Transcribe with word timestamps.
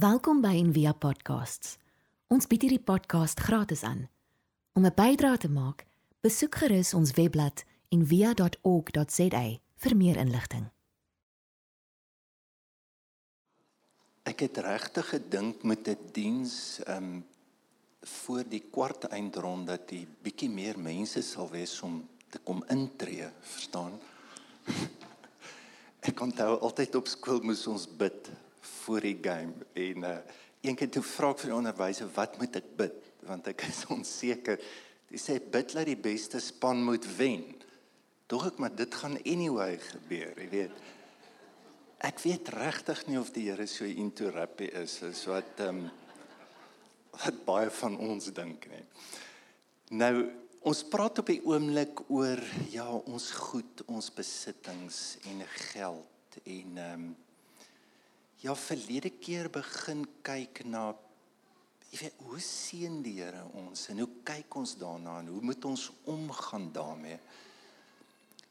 Welkom 0.00 0.38
by 0.40 0.54
Envia 0.56 0.94
Podcasts. 0.96 1.74
Ons 2.32 2.46
bied 2.48 2.62
hierdie 2.64 2.80
podcast 2.80 3.40
gratis 3.44 3.82
aan. 3.84 4.06
Om 4.72 4.86
'n 4.86 4.94
bydrae 4.96 5.36
te 5.36 5.50
maak, 5.52 5.84
besoek 6.24 6.54
gerus 6.54 6.94
ons 6.94 7.12
webblad 7.18 7.64
en 7.92 8.06
via.org.za 8.06 9.42
vir 9.76 9.96
meer 9.96 10.16
inligting. 10.16 10.70
Ek 14.22 14.40
het 14.40 14.56
regtig 14.56 15.08
gedink 15.08 15.62
met 15.62 15.88
'n 15.88 15.92
die 15.92 16.12
diens 16.12 16.80
um, 16.88 17.26
voor 18.00 18.44
die 18.48 18.64
kwart 18.70 19.04
eindrond 19.04 19.66
dat 19.66 19.88
die 19.88 20.06
bietjie 20.22 20.50
meer 20.50 20.78
mense 20.78 21.22
sal 21.22 21.50
wees 21.50 21.80
om 21.82 22.08
te 22.30 22.38
kom 22.38 22.64
intree, 22.68 23.28
verstaan? 23.40 24.00
Ek 26.08 26.16
kon 26.16 26.32
toe 26.32 26.56
altyd 26.58 26.94
op 26.94 27.06
skool 27.06 27.40
moes 27.42 27.66
ons 27.66 27.84
bid 27.96 28.30
voor 28.84 29.08
die 29.08 29.18
game 29.22 29.66
en 29.74 30.08
uh 30.14 30.20
een 30.60 30.76
keer 30.76 30.90
toe 30.92 31.02
vra 31.02 31.30
ek 31.32 31.38
vir 31.40 31.48
die 31.48 31.56
onderwyser 31.56 32.08
wat 32.12 32.34
moet 32.40 32.56
ek 32.60 32.66
bid 32.76 32.96
want 33.28 33.46
ek 33.48 33.64
is 33.70 33.84
onseker. 33.92 34.60
Hy 35.10 35.18
sê 35.20 35.38
bid 35.40 35.72
dat 35.74 35.88
die 35.88 35.98
beste 35.98 36.40
span 36.40 36.82
moet 36.84 37.06
wen. 37.16 37.46
Dog 38.30 38.50
ek 38.52 38.60
maar 38.62 38.74
dit 38.76 38.94
gaan 38.94 39.16
anyway 39.24 39.78
gebeur, 39.82 40.36
jy 40.38 40.48
weet. 40.52 40.82
Ek 42.06 42.20
weet 42.22 42.52
regtig 42.54 43.02
nie 43.08 43.18
of 43.20 43.32
die 43.34 43.48
Here 43.48 43.66
so 43.68 43.84
into 43.88 44.30
rugby 44.32 44.70
is 44.82 45.00
as 45.04 45.24
wat 45.28 45.64
ehm 45.64 45.82
um, 45.86 45.88
wat 47.20 47.40
baie 47.44 47.72
van 47.74 47.96
ons 47.98 48.30
dink 48.32 48.68
nie. 48.70 48.84
Nou 49.98 50.14
ons 50.70 50.82
praat 50.92 51.18
op 51.20 51.28
die 51.32 51.40
oomblik 51.48 52.04
oor 52.12 52.40
ja, 52.70 52.86
ons 52.86 53.30
goed, 53.34 53.82
ons 53.90 54.12
besittings 54.14 55.18
en 55.28 55.42
geld 55.72 56.38
en 56.44 56.78
ehm 56.84 57.08
um, 57.08 57.10
ja, 58.40 58.54
verlede 58.56 59.12
keer 59.20 59.50
begin 59.52 60.06
kyk 60.24 60.64
na 60.64 60.90
jy 61.90 62.04
weet 62.04 62.22
hoe 62.22 62.40
sien 62.44 63.00
die 63.02 63.16
Here 63.18 63.42
ons 63.58 63.88
en 63.90 64.00
hoe 64.04 64.10
kyk 64.26 64.56
ons 64.60 64.76
daarna 64.78 65.18
en 65.20 65.30
hoe 65.34 65.42
moet 65.42 65.64
ons 65.66 65.88
omgaan 66.08 66.70
daarmee? 66.72 67.18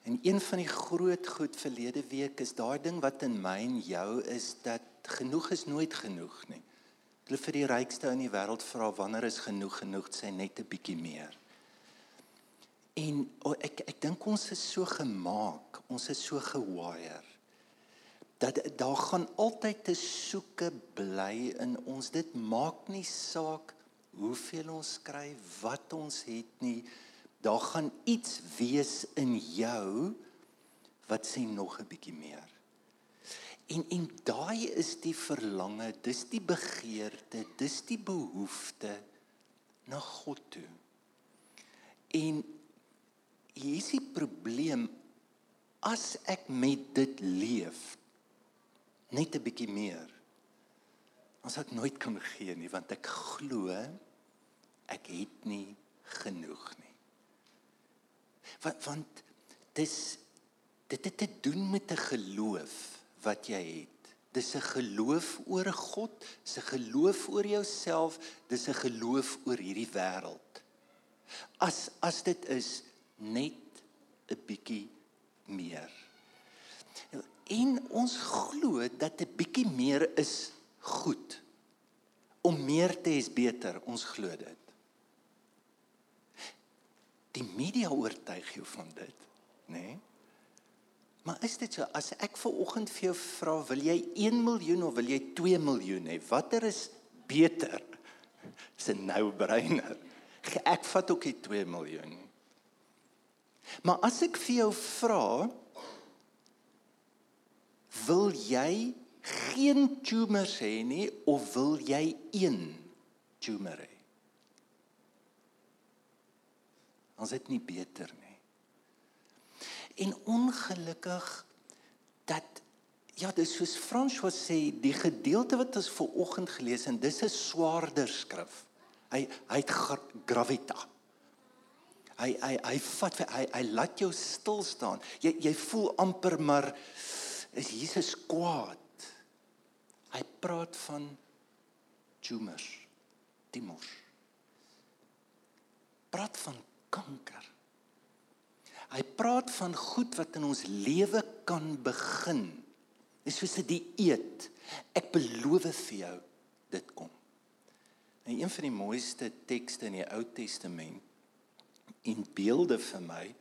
En 0.09 0.19
een 0.23 0.41
van 0.43 0.61
die 0.61 0.67
groot 0.67 1.27
goed 1.27 1.55
verlede 1.55 2.03
week 2.11 2.41
is 2.43 2.53
daai 2.57 2.79
ding 2.83 2.99
wat 3.03 3.23
in 3.23 3.37
my 3.41 3.57
en 3.63 3.79
jou 3.85 4.21
is 4.35 4.53
dat 4.65 4.85
genoeg 5.19 5.49
is 5.55 5.65
nooit 5.65 5.93
genoeg 5.93 6.35
nie. 6.51 6.61
Hulle 7.29 7.39
vir 7.39 7.57
die 7.59 7.65
rykste 7.69 8.11
in 8.11 8.25
die 8.25 8.31
wêreld 8.33 8.65
vra 8.65 8.91
wanneer 8.97 9.29
is 9.29 9.39
genoeg 9.45 9.81
genoeg 9.83 10.11
sê 10.11 10.33
net 10.33 10.59
'n 10.59 10.67
bietjie 10.69 10.97
meer. 10.99 11.33
En 12.99 13.23
oh, 13.45 13.55
ek 13.59 13.87
ek 13.87 14.01
dink 14.01 14.25
ons 14.25 14.51
is 14.51 14.71
so 14.71 14.85
gemaak, 14.85 15.81
ons 15.87 16.09
is 16.09 16.19
so 16.19 16.39
gewire 16.39 17.28
dat 18.39 18.59
daar 18.79 18.95
gaan 18.95 19.27
altyd 19.35 19.83
te 19.83 19.95
soeke 19.99 20.71
bly 20.95 21.51
in 21.59 21.75
ons. 21.83 22.11
Dit 22.13 22.33
maak 22.33 22.87
nie 22.87 23.03
saak 23.03 23.75
hoeveel 24.19 24.71
ons 24.79 24.95
kry, 25.03 25.33
wat 25.59 25.93
ons 25.95 26.23
het 26.27 26.63
nie 26.63 26.81
daar 27.43 27.61
gaan 27.63 27.91
iets 28.03 28.39
wees 28.57 29.05
in 29.19 29.37
jou 29.55 30.15
wat 31.07 31.27
sê 31.27 31.43
nog 31.47 31.79
'n 31.79 31.87
bietjie 31.87 32.13
meer. 32.13 32.47
En 33.67 33.85
en 33.89 34.09
daai 34.23 34.67
is 34.67 34.99
die 35.01 35.15
verlange, 35.15 35.93
dis 36.01 36.23
die 36.29 36.41
begeerte, 36.41 37.45
dis 37.57 37.81
die 37.85 37.97
behoefte 37.97 39.01
na 39.83 39.99
God 39.99 40.41
toe. 40.49 40.69
En 42.07 42.43
hier 43.53 43.77
is 43.77 43.89
die 43.89 44.05
probleem 44.13 44.89
as 45.79 46.17
ek 46.25 46.47
met 46.47 46.95
dit 46.95 47.19
leef 47.19 47.97
net 49.11 49.35
'n 49.35 49.43
bietjie 49.43 49.69
meer. 49.69 50.09
As 51.43 51.57
ek 51.57 51.71
nooit 51.71 51.97
kan 51.97 52.19
gee 52.19 52.55
nie 52.55 52.69
want 52.69 52.91
ek 52.91 53.05
glo 53.05 53.69
ek 54.89 55.07
het 55.07 55.45
nie 55.45 55.75
genoeg 56.21 56.65
nie. 56.81 56.95
Want 58.63 58.83
want 58.85 59.23
dis 59.77 60.17
dit 60.89 61.05
het 61.05 61.17
te 61.17 61.29
doen 61.41 61.69
met 61.71 61.91
'n 61.91 62.05
geloof 62.11 62.75
wat 63.21 63.47
jy 63.47 63.63
het. 63.81 64.13
Dis 64.31 64.55
'n 64.55 64.61
geloof 64.61 65.39
oor 65.45 65.71
God 65.73 66.25
dis 66.43 66.57
'n 66.57 66.69
geloof 66.73 67.29
oor 67.29 67.45
jouself 67.45 68.19
dis 68.47 68.67
'n 68.67 68.73
geloof 68.73 69.37
oor 69.45 69.57
hierdie 69.57 69.89
wêreld. 69.93 70.61
As 71.57 71.89
as 72.01 72.23
dit 72.23 72.45
is 72.45 72.83
net 73.17 73.81
'n 74.29 74.41
bietjie 74.45 74.89
meer 75.45 75.89
en 77.49 77.77
ons 77.89 78.15
glo 78.17 78.87
dat 78.97 79.21
'n 79.21 79.35
bietjie 79.35 79.67
meer 79.67 80.17
is 80.17 80.51
goed 80.79 81.41
om 82.41 82.65
meer 82.65 83.01
te 83.01 83.09
hê 83.09 83.17
is 83.17 83.29
beter 83.33 83.81
ons 83.85 84.03
glo 84.03 84.29
dit 84.29 84.59
Die 87.31 87.45
media 87.55 87.89
oortuig 87.89 88.53
jou 88.55 88.65
van 88.65 88.87
dit, 88.95 89.27
nê? 89.67 89.79
Nee? 89.79 89.97
Maar 91.27 91.43
is 91.45 91.57
dit 91.61 91.75
so 91.75 91.85
as 91.93 92.13
ek 92.17 92.39
ver 92.41 92.55
oggend 92.63 92.89
vir 92.89 93.09
jou 93.09 93.15
vra, 93.19 93.57
wil 93.69 93.81
jy 93.85 93.97
1 94.25 94.39
miljoen 94.41 94.85
of 94.87 94.95
wil 94.97 95.11
jy 95.11 95.19
2 95.37 95.59
miljoen 95.61 96.07
hê? 96.09 96.15
Watter 96.29 96.65
is 96.65 96.87
beter? 97.29 97.83
Dis 98.77 98.89
'n 98.89 99.05
nou-brainer. 99.05 99.97
Ek 100.65 100.83
vat 100.85 101.11
ook 101.11 101.23
die 101.27 101.37
2 101.39 101.65
miljoen. 101.65 102.17
Maar 103.83 103.99
as 104.01 104.21
ek 104.23 104.37
vir 104.37 104.55
jou 104.55 104.71
vra, 104.73 105.49
wil 108.09 108.33
jy 108.33 108.95
geen 109.29 109.85
tumors 110.05 110.57
hê 110.63 110.81
nie 110.87 111.07
of 111.29 111.53
wil 111.53 111.77
jy 111.85 112.15
een 112.33 112.59
tumor 113.43 113.77
hê? 113.77 113.95
Ons 117.19 117.35
het 117.35 117.49
nie 117.51 117.59
beter 117.59 118.11
nie. 118.15 118.35
En 120.05 120.15
ongelukkig 120.31 121.27
dat 122.29 122.61
ja, 123.19 123.33
dis 123.35 123.51
soos 123.57 123.75
François 123.75 124.31
sê, 124.31 124.69
die 124.71 124.95
gedeelte 124.95 125.57
wat 125.59 125.75
ons 125.75 125.89
ver 125.91 126.13
oggend 126.23 126.51
gelees 126.55 126.87
en 126.87 126.99
dis 126.99 127.21
'n 127.23 127.29
swaarder 127.29 128.07
skrif. 128.07 128.63
Hy 129.11 129.27
hy 129.49 129.57
het 129.57 129.71
gravita. 130.25 130.77
Hy 132.19 132.37
hy 132.41 132.55
hy 132.63 132.77
vat 132.79 133.17
hy 133.31 133.45
hy 133.53 133.63
laat 133.73 133.99
jou 133.99 134.11
stil 134.13 134.63
staan. 134.63 135.01
Jy 135.21 135.35
jy 135.39 135.53
voel 135.53 135.93
amper 135.97 136.39
maar 136.39 136.75
is 137.57 137.71
Jesus 137.73 138.13
kwaad. 138.29 138.77
Hy 140.13 140.21
praat 140.41 140.77
van 140.85 141.05
tumors. 142.25 142.67
Tumors. 143.49 143.89
Praat 146.09 146.37
van 146.37 146.57
kanker. 146.89 147.45
Hy 148.89 149.03
praat 149.17 149.51
van 149.53 149.75
goed 149.77 150.17
wat 150.17 150.39
in 150.39 150.47
ons 150.49 150.63
lewe 150.65 151.21
kan 151.45 151.75
begin. 151.85 152.47
Dis 153.23 153.37
soos 153.37 153.57
'n 153.61 153.67
dieet. 153.69 154.49
Ek 154.93 155.11
beloof 155.11 155.69
vir 155.75 155.97
jou 155.97 156.17
dit 156.69 156.93
kom. 156.93 157.09
En 158.23 158.39
een 158.39 158.49
van 158.49 158.63
die 158.63 158.71
mooiste 158.71 159.31
tekste 159.45 159.85
in 159.85 159.93
die 159.93 160.09
Ou 160.13 160.23
Testament 160.33 161.01
in 162.01 162.25
beelde 162.33 162.79
vir 162.79 163.01
my 163.01 163.35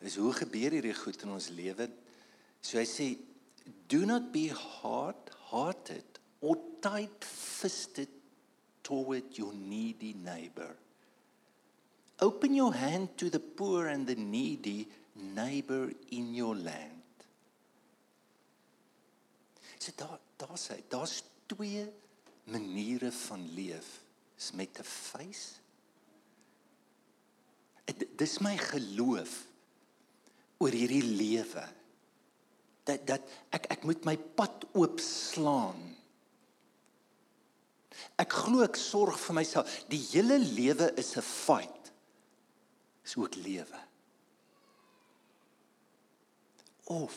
is 0.00 0.16
hoe 0.16 0.32
gebeur 0.32 0.70
hierdie 0.74 0.94
goed 0.94 1.22
in 1.22 1.30
ons 1.30 1.48
lewe? 1.48 1.88
So 2.60 2.78
hy 2.78 2.86
sê 2.88 3.18
do 3.88 4.06
not 4.06 4.32
be 4.32 4.48
hard-hearted 4.48 6.04
or 6.40 6.56
tight-fisted 6.80 8.08
toward 8.82 9.38
your 9.38 9.52
needy 9.52 10.14
neighbor. 10.14 10.76
Open 12.20 12.54
your 12.54 12.74
hand 12.74 13.16
to 13.18 13.30
the 13.30 13.40
poor 13.40 13.88
and 13.88 14.06
the 14.06 14.14
needy 14.14 14.88
neighbor 15.16 15.90
in 16.10 16.34
your 16.34 16.54
land. 16.54 17.02
So 19.78 19.92
daar 19.96 20.18
daar 20.36 20.58
sê 20.58 20.82
daar's 20.88 21.22
twee 21.46 21.88
maniere 22.44 23.12
van 23.12 23.42
leef. 23.54 24.00
Is 24.38 24.52
met 24.52 24.78
'n 24.78 24.84
face. 24.84 25.58
Dis 28.16 28.38
my 28.38 28.56
geloof 28.56 29.46
oor 30.58 30.70
hierdie 30.70 31.02
lewe. 31.04 31.66
Dat 32.88 33.06
dat 33.06 33.34
ek 33.54 33.68
ek 33.76 33.84
moet 33.88 34.04
my 34.04 34.16
pad 34.16 34.66
oopslaan. 34.72 35.80
Ek 38.18 38.32
glo 38.32 38.64
ek 38.64 38.78
sorg 38.80 39.18
vir 39.20 39.38
myself. 39.38 39.76
Die 39.92 40.00
hele 40.12 40.38
lewe 40.38 40.92
is 40.98 41.16
'n 41.16 41.22
fight 41.22 41.92
is 43.04 43.16
ook 43.16 43.34
lewe. 43.34 43.80
Of 46.84 47.16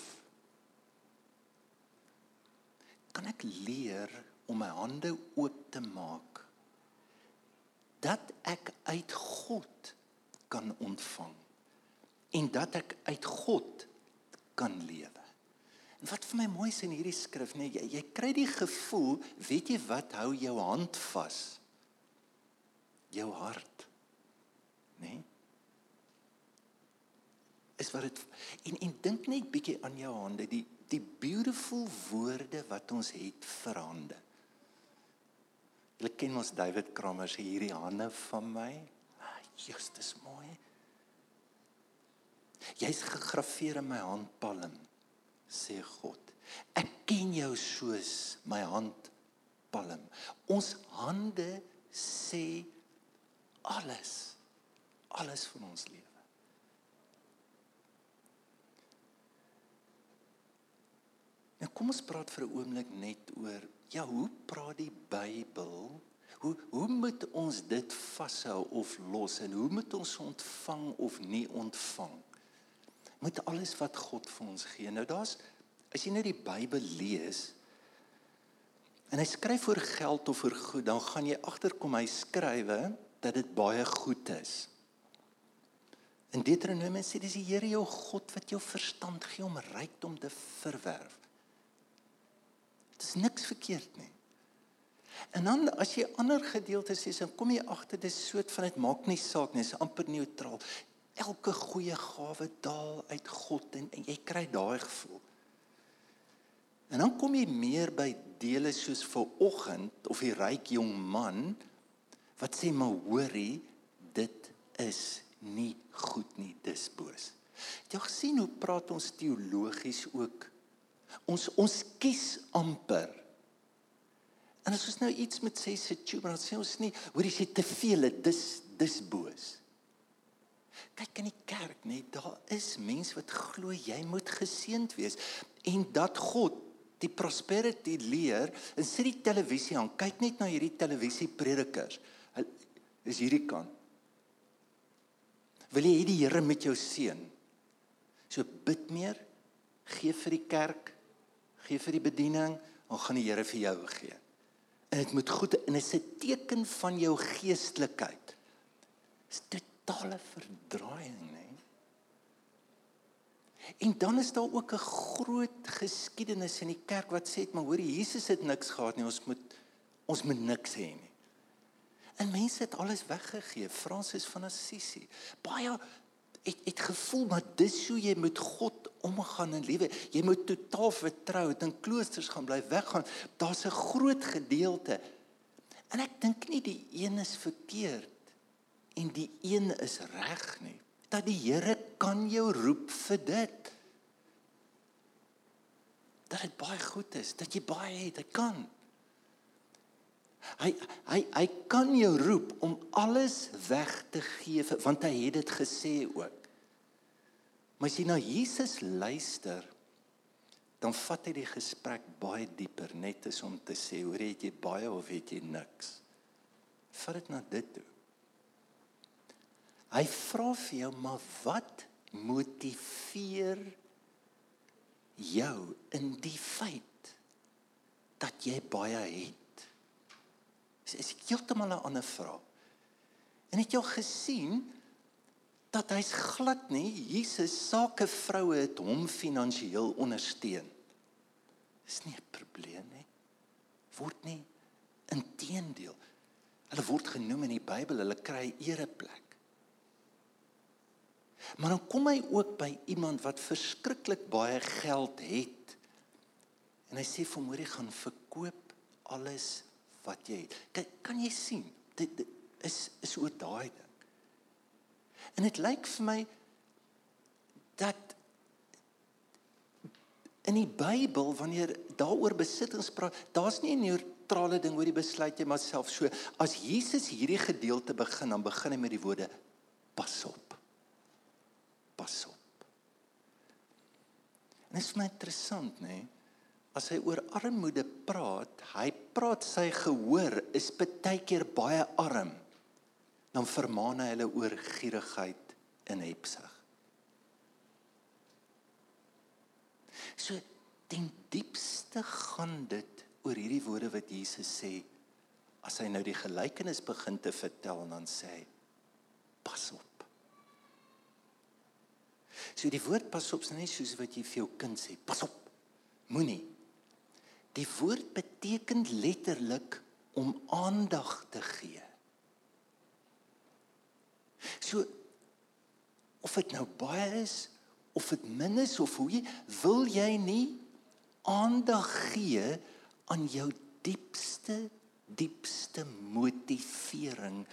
kan 3.11 3.25
ek 3.25 3.43
leer 3.43 4.11
om 4.51 4.59
my 4.61 4.69
hande 4.75 5.13
oop 5.39 5.71
te 5.71 5.81
maak 5.81 6.41
dat 8.05 8.33
ek 8.45 8.73
uit 8.91 9.11
God 9.11 9.93
kan 10.51 10.75
ontvang 10.83 11.33
en 12.37 12.49
dat 12.51 12.75
ek 12.75 12.97
uit 13.09 13.25
God 13.25 13.87
kan 14.59 14.75
lewe. 14.85 15.24
Wat 16.05 16.25
vir 16.29 16.41
my 16.43 16.47
mooi 16.51 16.69
is 16.69 16.83
in 16.85 16.93
hierdie 16.93 17.15
skrif, 17.15 17.55
nee, 17.57 17.71
jy, 17.73 17.85
jy 17.97 18.01
kry 18.13 18.31
die 18.35 18.49
gevoel, 18.49 19.17
weet 19.47 19.71
jy 19.73 19.79
wat 19.87 20.13
hou 20.19 20.33
jou 20.37 20.55
hand 20.59 20.99
vas? 21.09 21.39
Jou 23.15 23.29
hart. 23.39 23.85
Nee. 25.01 25.23
Is 27.81 27.89
wat 27.95 28.05
dit 28.07 28.21
en 28.69 28.77
en 28.85 28.93
dink 29.07 29.29
net 29.31 29.49
bietjie 29.51 29.79
aan 29.83 29.97
jou 29.99 30.13
hande, 30.19 30.47
die 30.51 30.63
die 30.91 31.01
beautiful 31.01 31.87
woorde 32.11 32.61
wat 32.69 32.91
ons 32.93 33.09
het 33.17 33.47
vir 33.63 33.79
hande. 33.81 34.17
Jy 36.03 36.11
ken 36.19 36.35
mos 36.35 36.51
David 36.53 36.91
Kramer 36.93 37.29
se 37.31 37.41
hierdie 37.41 37.73
hande 37.73 38.09
van 38.27 38.51
my. 38.53 38.71
Ah, 39.23 39.39
Jesus, 39.57 39.89
dis 39.95 40.11
mooi. 40.21 40.51
Jy's 42.81 43.01
gegraveer 43.07 43.79
in 43.81 43.89
my 43.89 44.01
handpalm, 44.03 44.73
sê 45.49 45.81
God. 45.81 46.21
Ek 46.77 46.89
ken 47.09 47.33
jou 47.35 47.53
soos 47.59 48.37
my 48.49 48.61
handpalm. 48.69 50.03
Ons 50.51 50.75
hande 50.99 51.61
sê 51.91 52.65
alles. 53.63 54.35
Alles 55.15 55.45
van 55.53 55.69
ons 55.71 55.87
lewe. 55.89 56.03
Nou 61.61 61.71
kom 61.73 61.89
ons 61.89 62.03
praat 62.03 62.29
vir 62.29 62.43
'n 62.45 62.51
oomblik 62.51 62.89
net 62.93 63.31
oor 63.39 63.63
ja, 63.89 64.03
hoe 64.05 64.29
praat 64.45 64.77
die 64.77 64.91
Bybel? 65.09 66.01
Hoe 66.39 66.55
hoe 66.69 66.87
moet 66.87 67.23
ons 67.31 67.61
dit 67.67 67.93
vashou 67.93 68.67
of 68.69 68.97
los 69.11 69.39
en 69.39 69.51
hoe 69.51 69.69
moet 69.69 69.93
ons 69.93 70.17
ontvang 70.17 70.85
of 70.97 71.19
nie 71.19 71.47
ontvang? 71.49 72.24
Met 73.23 73.41
alles 73.45 73.73
wat 73.79 73.97
God 73.97 74.27
vir 74.29 74.47
ons 74.47 74.65
gee. 74.75 74.91
Nou 74.91 75.05
daar's 75.07 75.37
as 75.95 76.03
jy 76.03 76.11
net 76.11 76.27
die 76.27 76.35
Bybel 76.35 76.83
lees 76.99 77.53
en 79.13 79.21
hy 79.21 79.25
skryf 79.29 79.67
oor 79.69 79.79
geld 79.79 80.27
of 80.27 80.41
oor 80.43 80.55
goed, 80.59 80.83
dan 80.87 80.99
gaan 80.99 81.27
jy 81.29 81.37
agterkom 81.47 81.95
hy 81.95 82.03
skrywe 82.09 82.79
dat 83.23 83.37
dit 83.37 83.51
baie 83.55 83.85
goed 83.87 84.31
is. 84.33 84.65
In 86.35 86.43
Deuteronomium 86.43 87.05
sê 87.05 87.21
dis 87.21 87.37
die 87.37 87.45
Here 87.47 87.69
jou 87.69 87.85
God 87.87 88.33
wat 88.35 88.51
jou 88.51 88.59
verstand 88.59 89.23
gee 89.31 89.45
om 89.45 89.55
rykdom 89.71 90.17
te 90.19 90.31
verwerf. 90.33 91.15
Dit 92.95 93.07
is 93.07 93.15
niks 93.21 93.47
verkeerd 93.47 94.01
nie. 94.01 94.11
En 95.35 95.47
dan 95.47 95.69
as 95.79 95.93
jy 95.95 96.05
ander 96.19 96.43
gedeeltes 96.43 97.05
sien, 97.05 97.15
dan 97.21 97.31
kom 97.39 97.53
jy 97.53 97.63
agter 97.71 98.01
dis 98.01 98.17
soort 98.29 98.51
van 98.51 98.67
dit 98.67 98.81
maak 98.83 99.07
nie 99.07 99.19
saak 99.19 99.55
nie, 99.55 99.63
dis 99.63 99.77
amper 99.79 100.09
neutraal. 100.11 100.59
Elke 101.23 101.53
goeie 101.55 101.95
gawe 101.95 102.47
daal 102.63 103.03
uit 103.07 103.27
God 103.27 103.77
en, 103.79 103.87
en 103.95 104.07
jy 104.09 104.17
kry 104.27 104.45
daai 104.51 104.79
gevoel. 104.83 105.21
En 106.91 107.01
dan 107.01 107.13
kom 107.17 107.37
jy 107.37 107.45
meer 107.49 107.93
by 107.95 108.09
dele 108.41 108.73
soos 108.75 109.03
vir 109.09 109.29
oggend 109.43 110.09
of 110.11 110.21
die 110.21 110.33
ryk 110.35 110.75
jong 110.75 110.91
man 110.95 111.55
wat 112.41 112.57
sê 112.59 112.73
maar 112.75 112.93
hoorie 113.07 113.61
dit 114.15 114.51
is 114.83 115.21
nie 115.55 115.71
goed 116.05 116.35
nie, 116.37 116.51
dis 116.65 116.89
boos. 116.97 117.31
Jy 117.89 118.01
sien 118.11 118.41
hoe 118.41 118.51
praat 118.59 118.91
ons 118.91 119.13
teologies 119.15 120.03
ook 120.11 120.49
Ons 121.29 121.47
ons 121.61 121.75
kies 122.01 122.25
amper. 122.57 123.09
En 124.65 124.73
as 124.73 124.85
ons 124.89 124.99
nou 125.03 125.11
iets 125.11 125.41
met 125.45 125.57
sê 125.59 125.75
se 125.77 125.97
tube, 126.03 126.27
dan 126.27 126.41
sê 126.41 126.57
ons 126.57 126.73
nie, 126.81 126.91
hoor 127.13 127.27
jy 127.27 127.33
sê 127.37 127.45
te 127.53 127.65
veel, 127.65 128.09
dis 128.25 128.41
dis 128.75 128.97
boos. 129.07 129.53
Kyk 130.95 131.21
in 131.21 131.29
die 131.29 131.41
kerk, 131.47 131.83
nê, 131.87 132.01
daar 132.11 132.37
is 132.53 132.75
mense 132.77 133.15
wat 133.17 133.31
glo 133.31 133.73
jy 133.75 134.01
moet 134.07 134.29
geseënd 134.39 134.95
wees 134.99 135.17
en 135.71 135.85
dat 135.95 136.17
God 136.17 136.57
die 137.03 137.11
prosperity 137.11 137.97
leer 138.01 138.51
en 138.75 138.87
sit 138.87 139.07
die 139.09 139.21
televisie 139.25 139.77
aan. 139.79 139.91
Kyk 139.99 140.21
net 140.23 140.39
na 140.39 140.49
hierdie 140.49 140.73
televisie 140.79 141.27
predikers. 141.27 141.99
Hulle 142.35 142.47
is 143.05 143.21
hierdie 143.21 143.45
kant. 143.49 143.71
Wil 145.75 145.89
jy 145.89 145.95
hê 145.99 146.03
die 146.07 146.19
Here 146.21 146.41
met 146.41 146.63
jou 146.63 146.75
seën? 146.79 147.19
So 148.31 148.45
bid 148.65 148.87
meer, 148.95 149.17
gee 149.97 150.13
vir 150.15 150.35
die 150.37 150.45
kerk, 150.49 150.93
gee 151.67 151.81
vir 151.81 151.97
die 151.97 152.05
bediening, 152.05 152.55
dan 152.87 153.01
gaan 153.03 153.19
die 153.19 153.25
Here 153.27 153.43
vir 153.43 153.61
jou 153.65 153.75
gee. 153.97 154.15
En 154.93 155.01
dit 155.03 155.15
moet 155.17 155.33
goed 155.35 155.57
en 155.59 155.73
dit 155.73 155.83
is 155.83 155.93
'n 155.95 156.03
teken 156.19 156.65
van 156.65 156.99
jou 156.99 157.15
geestelikheid. 157.17 158.35
Dis 159.27 159.41
totale 159.85 160.19
verdraaiing, 160.33 161.31
né? 161.31 161.45
En 163.77 163.97
dan 163.97 164.19
is 164.19 164.31
daar 164.31 164.51
ook 164.51 164.73
'n 164.73 164.77
groot 164.77 165.49
geskiedenis 165.63 166.61
in 166.61 166.67
die 166.67 166.81
kerk 166.85 167.09
wat 167.09 167.29
sê, 167.29 167.51
"Maar 167.51 167.63
hoor, 167.63 167.79
Jesus 167.79 168.27
het 168.27 168.43
niks 168.43 168.69
gehad 168.69 168.95
nie, 168.95 169.05
ons 169.05 169.23
moet 169.25 169.53
ons 170.05 170.21
moet 170.23 170.39
niks 170.39 170.73
hê 170.73 170.93
nie." 170.93 171.09
En 172.15 172.31
mense 172.31 172.63
het 172.63 172.77
alles 172.77 173.05
weggegee. 173.05 173.69
Fransis 173.69 174.25
van 174.25 174.43
Assisi. 174.43 175.07
Baie 175.41 175.77
het 176.43 176.57
het 176.63 176.79
gevoel 176.79 177.25
maar 177.25 177.43
dis 177.55 177.87
hoe 177.87 178.01
jy 178.01 178.13
met 178.17 178.37
God 178.37 178.89
omgaan 179.01 179.53
in 179.53 179.65
lewe. 179.65 179.89
Jy 180.11 180.23
moet 180.23 180.45
totaal 180.45 180.91
vertrou, 180.91 181.47
dit 181.47 181.61
in 181.61 181.79
kloosters 181.79 182.27
gaan 182.27 182.45
bly 182.45 182.67
weggaan. 182.67 183.05
Daar's 183.37 183.65
'n 183.65 183.69
groot 183.69 184.25
gedeelte. 184.25 185.01
En 185.87 185.99
ek 185.99 186.21
dink 186.21 186.47
nie 186.47 186.61
die 186.61 186.87
een 186.91 187.17
is 187.17 187.35
verkeerd 187.37 188.14
en 188.95 189.11
die 189.15 189.29
een 189.43 189.71
is 189.83 189.99
reg 190.13 190.45
nie. 190.63 190.77
Dat 191.11 191.27
die 191.27 191.37
Here 191.37 191.75
kan 192.01 192.25
jou 192.31 192.49
roep 192.55 192.89
vir 192.91 193.19
dit. 193.27 193.71
Dat 196.31 196.41
dit 196.41 196.55
baie 196.57 196.79
goed 196.81 197.15
is, 197.19 197.35
dat 197.37 197.53
jy 197.53 197.61
baie 197.65 197.93
het, 198.07 198.23
hy 198.23 198.27
kan. 198.33 198.63
Hy 200.61 200.71
hy 201.09 201.21
hy 201.33 201.45
kan 201.71 201.93
jou 201.97 202.13
roep 202.21 202.51
om 202.65 202.75
alles 203.01 203.47
weg 203.67 203.91
te 204.13 204.21
gee 204.21 204.61
want 204.83 205.07
hy 205.07 205.13
het 205.25 205.39
dit 205.39 205.53
gesê 205.57 205.95
ook. 206.05 206.49
Maar 207.77 207.89
as 207.89 207.97
jy 207.99 208.05
na 208.07 208.17
Jesus 208.21 208.77
luister, 208.81 209.65
dan 210.79 210.93
vat 210.95 211.27
hy 211.27 211.33
die 211.39 211.49
gesprek 211.49 212.05
baie 212.21 212.47
dieper 212.57 212.93
net 212.97 213.27
as 213.31 213.41
om 213.45 213.57
te 213.65 213.75
sê, 213.77 214.03
hoor 214.05 214.21
het 214.21 214.45
jy 214.45 214.53
baie 214.53 214.91
of 214.91 215.09
het 215.11 215.33
jy 215.33 215.41
niks? 215.43 215.97
Vat 217.01 217.19
dit 217.19 217.33
na 217.33 217.41
dit 217.51 217.73
toe. 217.75 217.87
Hy 219.95 220.03
vra 220.11 220.49
vir 220.59 220.79
jou, 220.81 220.91
maar 220.99 221.21
wat 221.45 221.85
motiveer 222.11 223.61
jou 225.15 225.59
in 225.95 226.09
die 226.19 226.35
feit 226.35 227.11
dat 228.19 228.43
jy 228.43 228.59
baie 228.59 228.99
het? 228.99 229.63
Dis 230.83 230.97
is 230.99 231.15
heeltemal 231.29 231.71
'n 231.71 231.85
ander 231.87 232.03
vraag. 232.03 232.43
En 233.49 233.59
het 233.59 233.71
jy 233.71 233.77
al 233.77 233.87
gesien 233.87 234.71
dat 235.71 235.89
hy's 235.89 236.11
glad 236.11 236.69
nie 236.69 236.91
Jesus 236.91 237.55
sake 237.69 238.07
vroue 238.07 238.55
het 238.55 238.77
hom 238.77 239.07
finansiëel 239.07 239.93
ondersteun. 239.97 240.69
Dis 241.85 242.03
nie 242.05 242.15
'n 242.15 242.31
probleem 242.31 242.87
nie. 242.91 243.05
Word 243.97 244.23
nie 244.23 244.43
inteendeel. 245.05 245.95
Hulle 246.67 246.85
word 246.85 247.07
genoem 247.07 247.43
in 247.43 247.49
die 247.49 247.65
Bybel, 247.73 247.97
hulle 247.97 248.21
kry 248.21 248.55
ereplek. 248.59 249.24
Maar 251.57 251.69
dan 251.69 251.87
kom 251.87 252.07
hy 252.07 252.21
ook 252.31 252.57
by 252.57 252.71
iemand 252.85 253.21
wat 253.21 253.39
verskriklik 253.39 254.29
baie 254.29 254.59
geld 254.59 255.19
het. 255.19 255.77
En 256.89 256.97
hy 256.97 257.03
sê 257.03 257.25
vir 257.25 257.35
hom, 257.35 257.47
"Hoor 257.47 257.59
jy 257.59 257.65
gaan 257.65 257.91
verkoop 257.91 258.65
alles 259.13 259.63
wat 260.05 260.29
jy 260.29 260.45
het. 260.45 260.55
Kyk, 260.75 260.97
kan 261.05 261.19
jy 261.21 261.31
sien? 261.33 261.65
Dit, 261.97 262.17
dit 262.17 262.27
is 262.65 262.89
is 263.05 263.15
oor 263.21 263.33
daai 263.37 263.69
ding. 263.69 263.93
En 265.37 265.47
dit 265.47 265.59
lyk 265.61 265.87
vir 265.89 266.05
my 266.07 266.19
dat 267.79 268.13
in 270.49 270.59
die 270.61 270.69
Bybel 270.69 271.33
wanneer 271.37 271.73
daaroor 271.97 272.35
besittings 272.37 272.91
praat, 272.93 273.15
daar's 273.33 273.61
nie 273.61 273.75
'n 273.75 273.85
neutrale 273.85 274.59
ding 274.59 274.77
oor 274.77 274.85
die 274.85 274.93
besluit 275.01 275.39
jy 275.39 275.45
maar 275.45 275.59
self 275.59 275.89
so 275.89 276.07
as 276.37 276.55
Jesus 276.55 277.09
hierdie 277.09 277.41
gedeelte 277.41 277.93
begin 277.93 278.29
dan 278.29 278.43
begin 278.43 278.71
hy 278.71 278.77
met 278.77 278.91
die 278.91 279.01
woorde 279.01 279.29
pas 279.95 280.25
op. 280.25 280.44
Pas 281.95 282.17
op. 282.29 282.67
En 284.69 284.79
dit 284.79 284.83
is 284.83 284.95
my 284.99 285.07
interessant, 285.07 285.79
nê? 285.79 285.87
Nee? 285.87 286.11
as 286.75 286.89
hy 286.91 286.99
oor 287.07 287.21
armoede 287.39 287.85
praat, 288.07 288.63
hy 288.75 288.89
praat 289.15 289.45
sy 289.47 289.69
gehoor 289.71 290.41
is 290.57 290.67
baie 290.75 291.21
keer 291.23 291.47
baie 291.55 291.85
arm. 292.01 292.33
Dan 293.35 293.47
vermaan 293.47 294.03
hy 294.03 294.09
hulle 294.11 294.27
oor 294.27 294.55
gierigheid 294.75 295.55
en 295.91 296.03
hebsug. 296.03 296.51
So 300.19 300.35
ten 300.91 301.07
diepste 301.31 302.03
gaan 302.05 302.65
dit 302.71 303.05
oor 303.25 303.39
hierdie 303.39 303.63
woorde 303.63 303.89
wat 303.95 304.11
Jesus 304.11 304.51
sê 304.59 304.75
as 305.65 305.79
hy 305.81 305.87
nou 305.89 306.03
die 306.05 306.15
gelykenis 306.15 306.83
begin 306.85 307.17
te 307.23 307.31
vertel 307.33 307.85
en 307.85 307.95
dan 307.95 308.07
sê 308.09 308.43
pas 309.45 309.71
op. 309.73 309.84
So 312.55 312.71
die 312.71 312.81
woord 312.81 313.09
pas 313.11 313.27
op 313.35 313.43
is 313.43 313.51
nie 313.55 313.67
soos 313.67 313.95
wat 313.99 314.15
jy 314.15 314.23
vir 314.23 314.41
jou 314.43 314.51
kind 314.59 314.79
sê 314.79 314.95
pas 314.95 315.25
op 315.27 315.41
Moenie. 316.13 316.43
Die 317.57 317.65
woord 317.79 318.11
beteken 318.13 318.83
letterlik 319.01 319.79
om 320.15 320.35
aandag 320.53 321.25
te 321.33 321.41
gee. 321.41 321.81
So 324.61 324.85
of 326.25 326.37
dit 326.37 326.53
nou 326.55 326.65
baie 326.79 327.23
is 327.23 327.49
of 327.97 328.07
dit 328.13 328.29
min 328.37 328.59
is 328.61 328.77
of 328.83 328.95
hoe 328.99 329.09
jy 329.17 329.21
wil 329.63 329.85
jy 329.89 330.09
nie 330.21 330.45
aandag 331.31 331.89
gee 332.13 332.55
aan 333.13 333.25
jou 333.31 333.49
diepste 333.85 334.65
diepste 335.05 335.85
motivering 336.15 337.43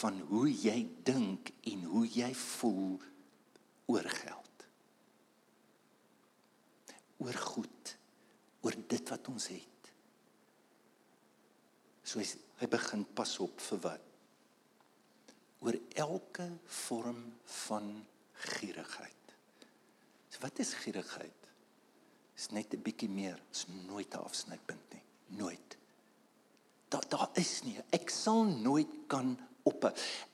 van 0.00 0.20
hoe 0.30 0.48
jy 0.48 0.78
dink 1.04 1.52
en 1.68 1.84
hoe 1.92 2.06
jy 2.08 2.30
voel 2.34 2.96
oor 3.92 4.08
geld. 4.08 4.43
Oor 7.22 7.34
goed, 7.34 7.96
oor 8.64 8.76
dit 8.88 9.12
wat 9.12 9.28
ons 9.28 9.46
het. 9.52 9.92
So 12.04 12.20
hy, 12.20 12.26
hy 12.60 12.68
begin 12.70 13.04
pas 13.16 13.38
op 13.42 13.60
vir 13.70 13.80
wat? 13.86 14.10
Oor 15.64 15.78
elke 15.96 16.48
vorm 16.84 17.22
van 17.64 17.88
gierigheid. 18.44 19.36
So 20.28 20.42
wat 20.42 20.58
is 20.60 20.74
gierigheid? 20.82 21.40
Is 22.34 22.50
net 22.50 22.74
'n 22.74 22.82
bietjie 22.82 23.08
meer, 23.08 23.38
is 23.52 23.66
nooit 23.86 24.12
'n 24.14 24.26
afsnypunt 24.26 24.92
nie, 24.92 25.04
nooit. 25.38 25.76
Daar 26.88 27.08
daar 27.08 27.30
is 27.34 27.62
nie. 27.62 27.78
Ek 27.90 28.10
sal 28.10 28.44
nooit 28.44 29.06
kan 29.06 29.38
op. 29.62 29.84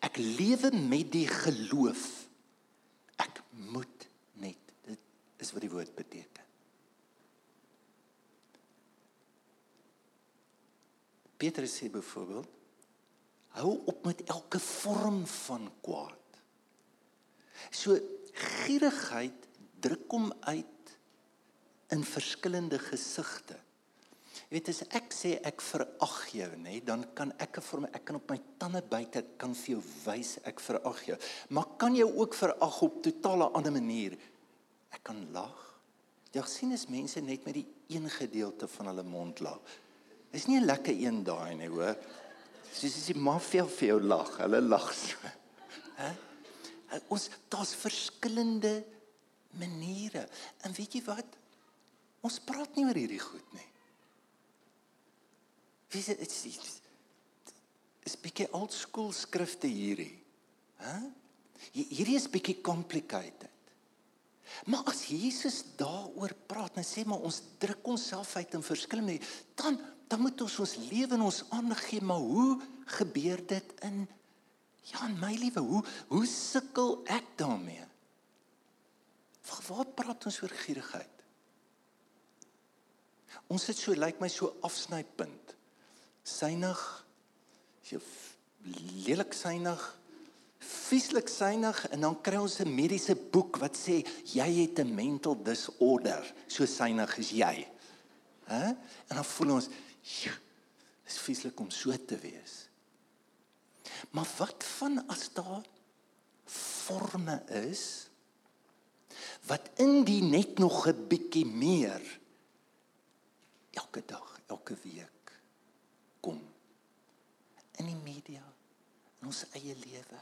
Ek 0.01 0.17
lewe 0.17 0.73
met 0.77 1.13
die 1.13 1.27
geloof. 1.27 2.29
Ek 3.17 3.43
moet 3.53 4.09
net. 4.33 4.59
Dit 4.85 4.99
is 5.37 5.53
wat 5.53 5.61
die 5.61 5.71
woord 5.71 5.95
beteken. 5.95 6.30
Petrus 11.41 11.79
sê 11.81 11.89
byvoorbeeld 11.93 12.59
hou 13.59 13.73
op 13.91 14.05
met 14.07 14.21
elke 14.31 14.61
vorm 14.63 15.25
van 15.27 15.67
kwaad. 15.83 16.37
So 17.75 17.97
gierigheid 18.33 19.49
druk 19.83 20.07
hom 20.13 20.31
uit 20.47 20.93
in 21.91 22.05
verskillende 22.07 22.79
gesigte. 22.79 23.57
Jy 24.51 24.59
weet 24.59 24.71
as 24.73 24.81
ek 24.99 25.13
sê 25.15 25.33
ek 25.47 25.63
verag 25.63 26.17
jou, 26.35 26.49
nê, 26.59 26.81
dan 26.83 27.05
kan 27.15 27.31
ek 27.43 27.61
vir 27.63 27.85
my 27.85 27.91
ek 27.95 28.05
kan 28.09 28.19
op 28.19 28.33
my 28.33 28.39
tande 28.59 28.81
byt, 28.91 29.21
ek 29.21 29.35
kan 29.39 29.55
vir 29.55 29.77
jou 29.77 29.83
wys 30.05 30.37
ek 30.47 30.63
verag 30.63 31.03
jou. 31.07 31.19
Maar 31.55 31.69
kan 31.79 31.95
jy 31.99 32.07
ook 32.07 32.35
verag 32.39 32.81
op 32.87 32.99
totale 33.05 33.51
ander 33.55 33.75
manier? 33.75 34.17
Ek 34.91 35.05
kan 35.07 35.23
lag. 35.35 35.67
Jy 36.35 36.43
sien 36.51 36.75
as 36.75 36.89
mense 36.91 37.23
net 37.23 37.47
met 37.47 37.61
die 37.61 37.67
een 37.95 38.07
gedeelte 38.11 38.67
van 38.71 38.91
hulle 38.91 39.07
mond 39.07 39.43
lag. 39.43 39.79
Dis 40.31 40.47
nie 40.47 40.61
'n 40.61 40.67
lekker 40.67 40.95
een 40.95 41.25
daai 41.25 41.55
nie, 41.55 41.69
hoor. 41.69 41.97
Soos 42.73 42.97
as 42.97 43.07
die 43.07 43.19
maffia 43.19 43.67
vir 43.67 43.89
jou 43.89 44.01
lag, 44.01 44.37
hulle 44.39 44.61
lag 44.61 44.93
so. 44.95 45.17
Hæ? 45.97 46.15
Ons 47.09 47.29
daar's 47.49 47.75
verskillende 47.75 48.85
maniere. 49.59 50.29
En 50.63 50.73
weet 50.73 50.93
jy 50.93 51.03
wat? 51.05 51.27
Ons 52.21 52.39
praat 52.39 52.77
nie 52.77 52.85
oor 52.85 52.99
hierdie 52.99 53.23
goed 53.23 53.53
nie. 53.53 53.69
Wie 55.91 56.01
is 56.01 56.07
dit? 56.07 56.81
Is 58.07 58.17
bietjie 58.17 58.49
old 58.53 58.73
school 58.73 59.13
skrifte 59.13 59.67
hierdie. 59.67 60.15
Hæ? 60.77 60.97
Hierdie 61.73 62.17
is 62.17 62.31
bietjie 62.31 62.61
complicated. 62.65 63.49
Maar 64.67 64.85
as 64.91 65.05
Jesus 65.07 65.63
daaroor 65.79 66.33
praat 66.51 66.79
en 66.81 66.87
sê 66.87 67.05
maar 67.07 67.23
ons 67.27 67.43
druk 67.63 67.87
onsself 67.93 68.35
uit 68.37 68.55
in 68.55 68.65
verskillende 68.67 69.19
dan 69.55 69.79
dan 70.11 70.21
moet 70.25 70.43
ons 70.43 70.57
ons 70.65 70.73
lewe 70.91 71.15
en 71.15 71.29
ons 71.29 71.45
aangee 71.55 72.03
maar 72.03 72.25
hoe 72.25 72.59
gebeur 72.99 73.43
dit 73.47 73.75
in 73.87 74.03
ja 74.91 75.07
in 75.07 75.19
my 75.21 75.37
lewe 75.39 75.63
hoe 75.63 75.83
hoe 76.09 76.27
sukkel 76.27 76.97
ek 77.07 77.29
daarmee? 77.39 77.85
Waar, 79.47 79.63
waar 79.69 79.91
praat 79.95 80.27
ons 80.27 80.41
oor 80.43 80.55
gierigheid? 80.65 81.17
Ons 83.51 83.69
sit 83.71 83.79
so 83.79 83.95
lyk 83.95 84.01
like 84.03 84.23
my 84.23 84.31
so 84.31 84.51
afsnypunt 84.67 85.55
synig 86.27 86.81
as 87.83 87.95
jy 87.95 88.01
lelik 89.07 89.35
synig 89.35 89.83
vieslik 90.61 91.31
synig 91.33 91.79
en 91.95 92.03
dan 92.05 92.17
kry 92.23 92.37
ons 92.37 92.61
'n 92.61 92.75
mediese 92.75 93.15
boek 93.15 93.59
wat 93.63 93.77
sê 93.77 94.03
jy 94.35 94.49
het 94.61 94.81
'n 94.81 94.95
mental 94.95 95.37
disorder 95.43 96.23
so 96.47 96.67
synig 96.67 97.19
is 97.19 97.31
jy 97.31 97.67
hè 98.47 98.67
en 99.09 99.15
dan 99.17 99.25
voel 99.25 99.55
ons 99.55 99.69
is 100.03 101.19
vieslik 101.25 101.61
om 101.61 101.71
so 101.71 101.95
te 102.07 102.19
wees. 102.19 102.69
Maar 104.11 104.29
wat 104.39 104.65
van 104.65 105.03
as 105.09 105.29
daar 105.33 105.67
forme 106.51 107.43
is 107.47 108.07
wat 109.49 109.71
in 109.81 110.05
die 110.05 110.23
net 110.23 110.59
nog 110.59 110.87
'n 110.87 111.07
bietjie 111.09 111.47
meer 111.47 112.03
elke 113.71 114.03
dag 114.07 114.41
elke 114.47 114.77
week 114.83 115.41
kom? 116.21 116.41
In 117.77 117.87
die 117.87 118.03
media 118.03 118.45
in 119.21 119.27
ons 119.27 119.45
eie 119.53 119.77
lewe. 119.77 120.21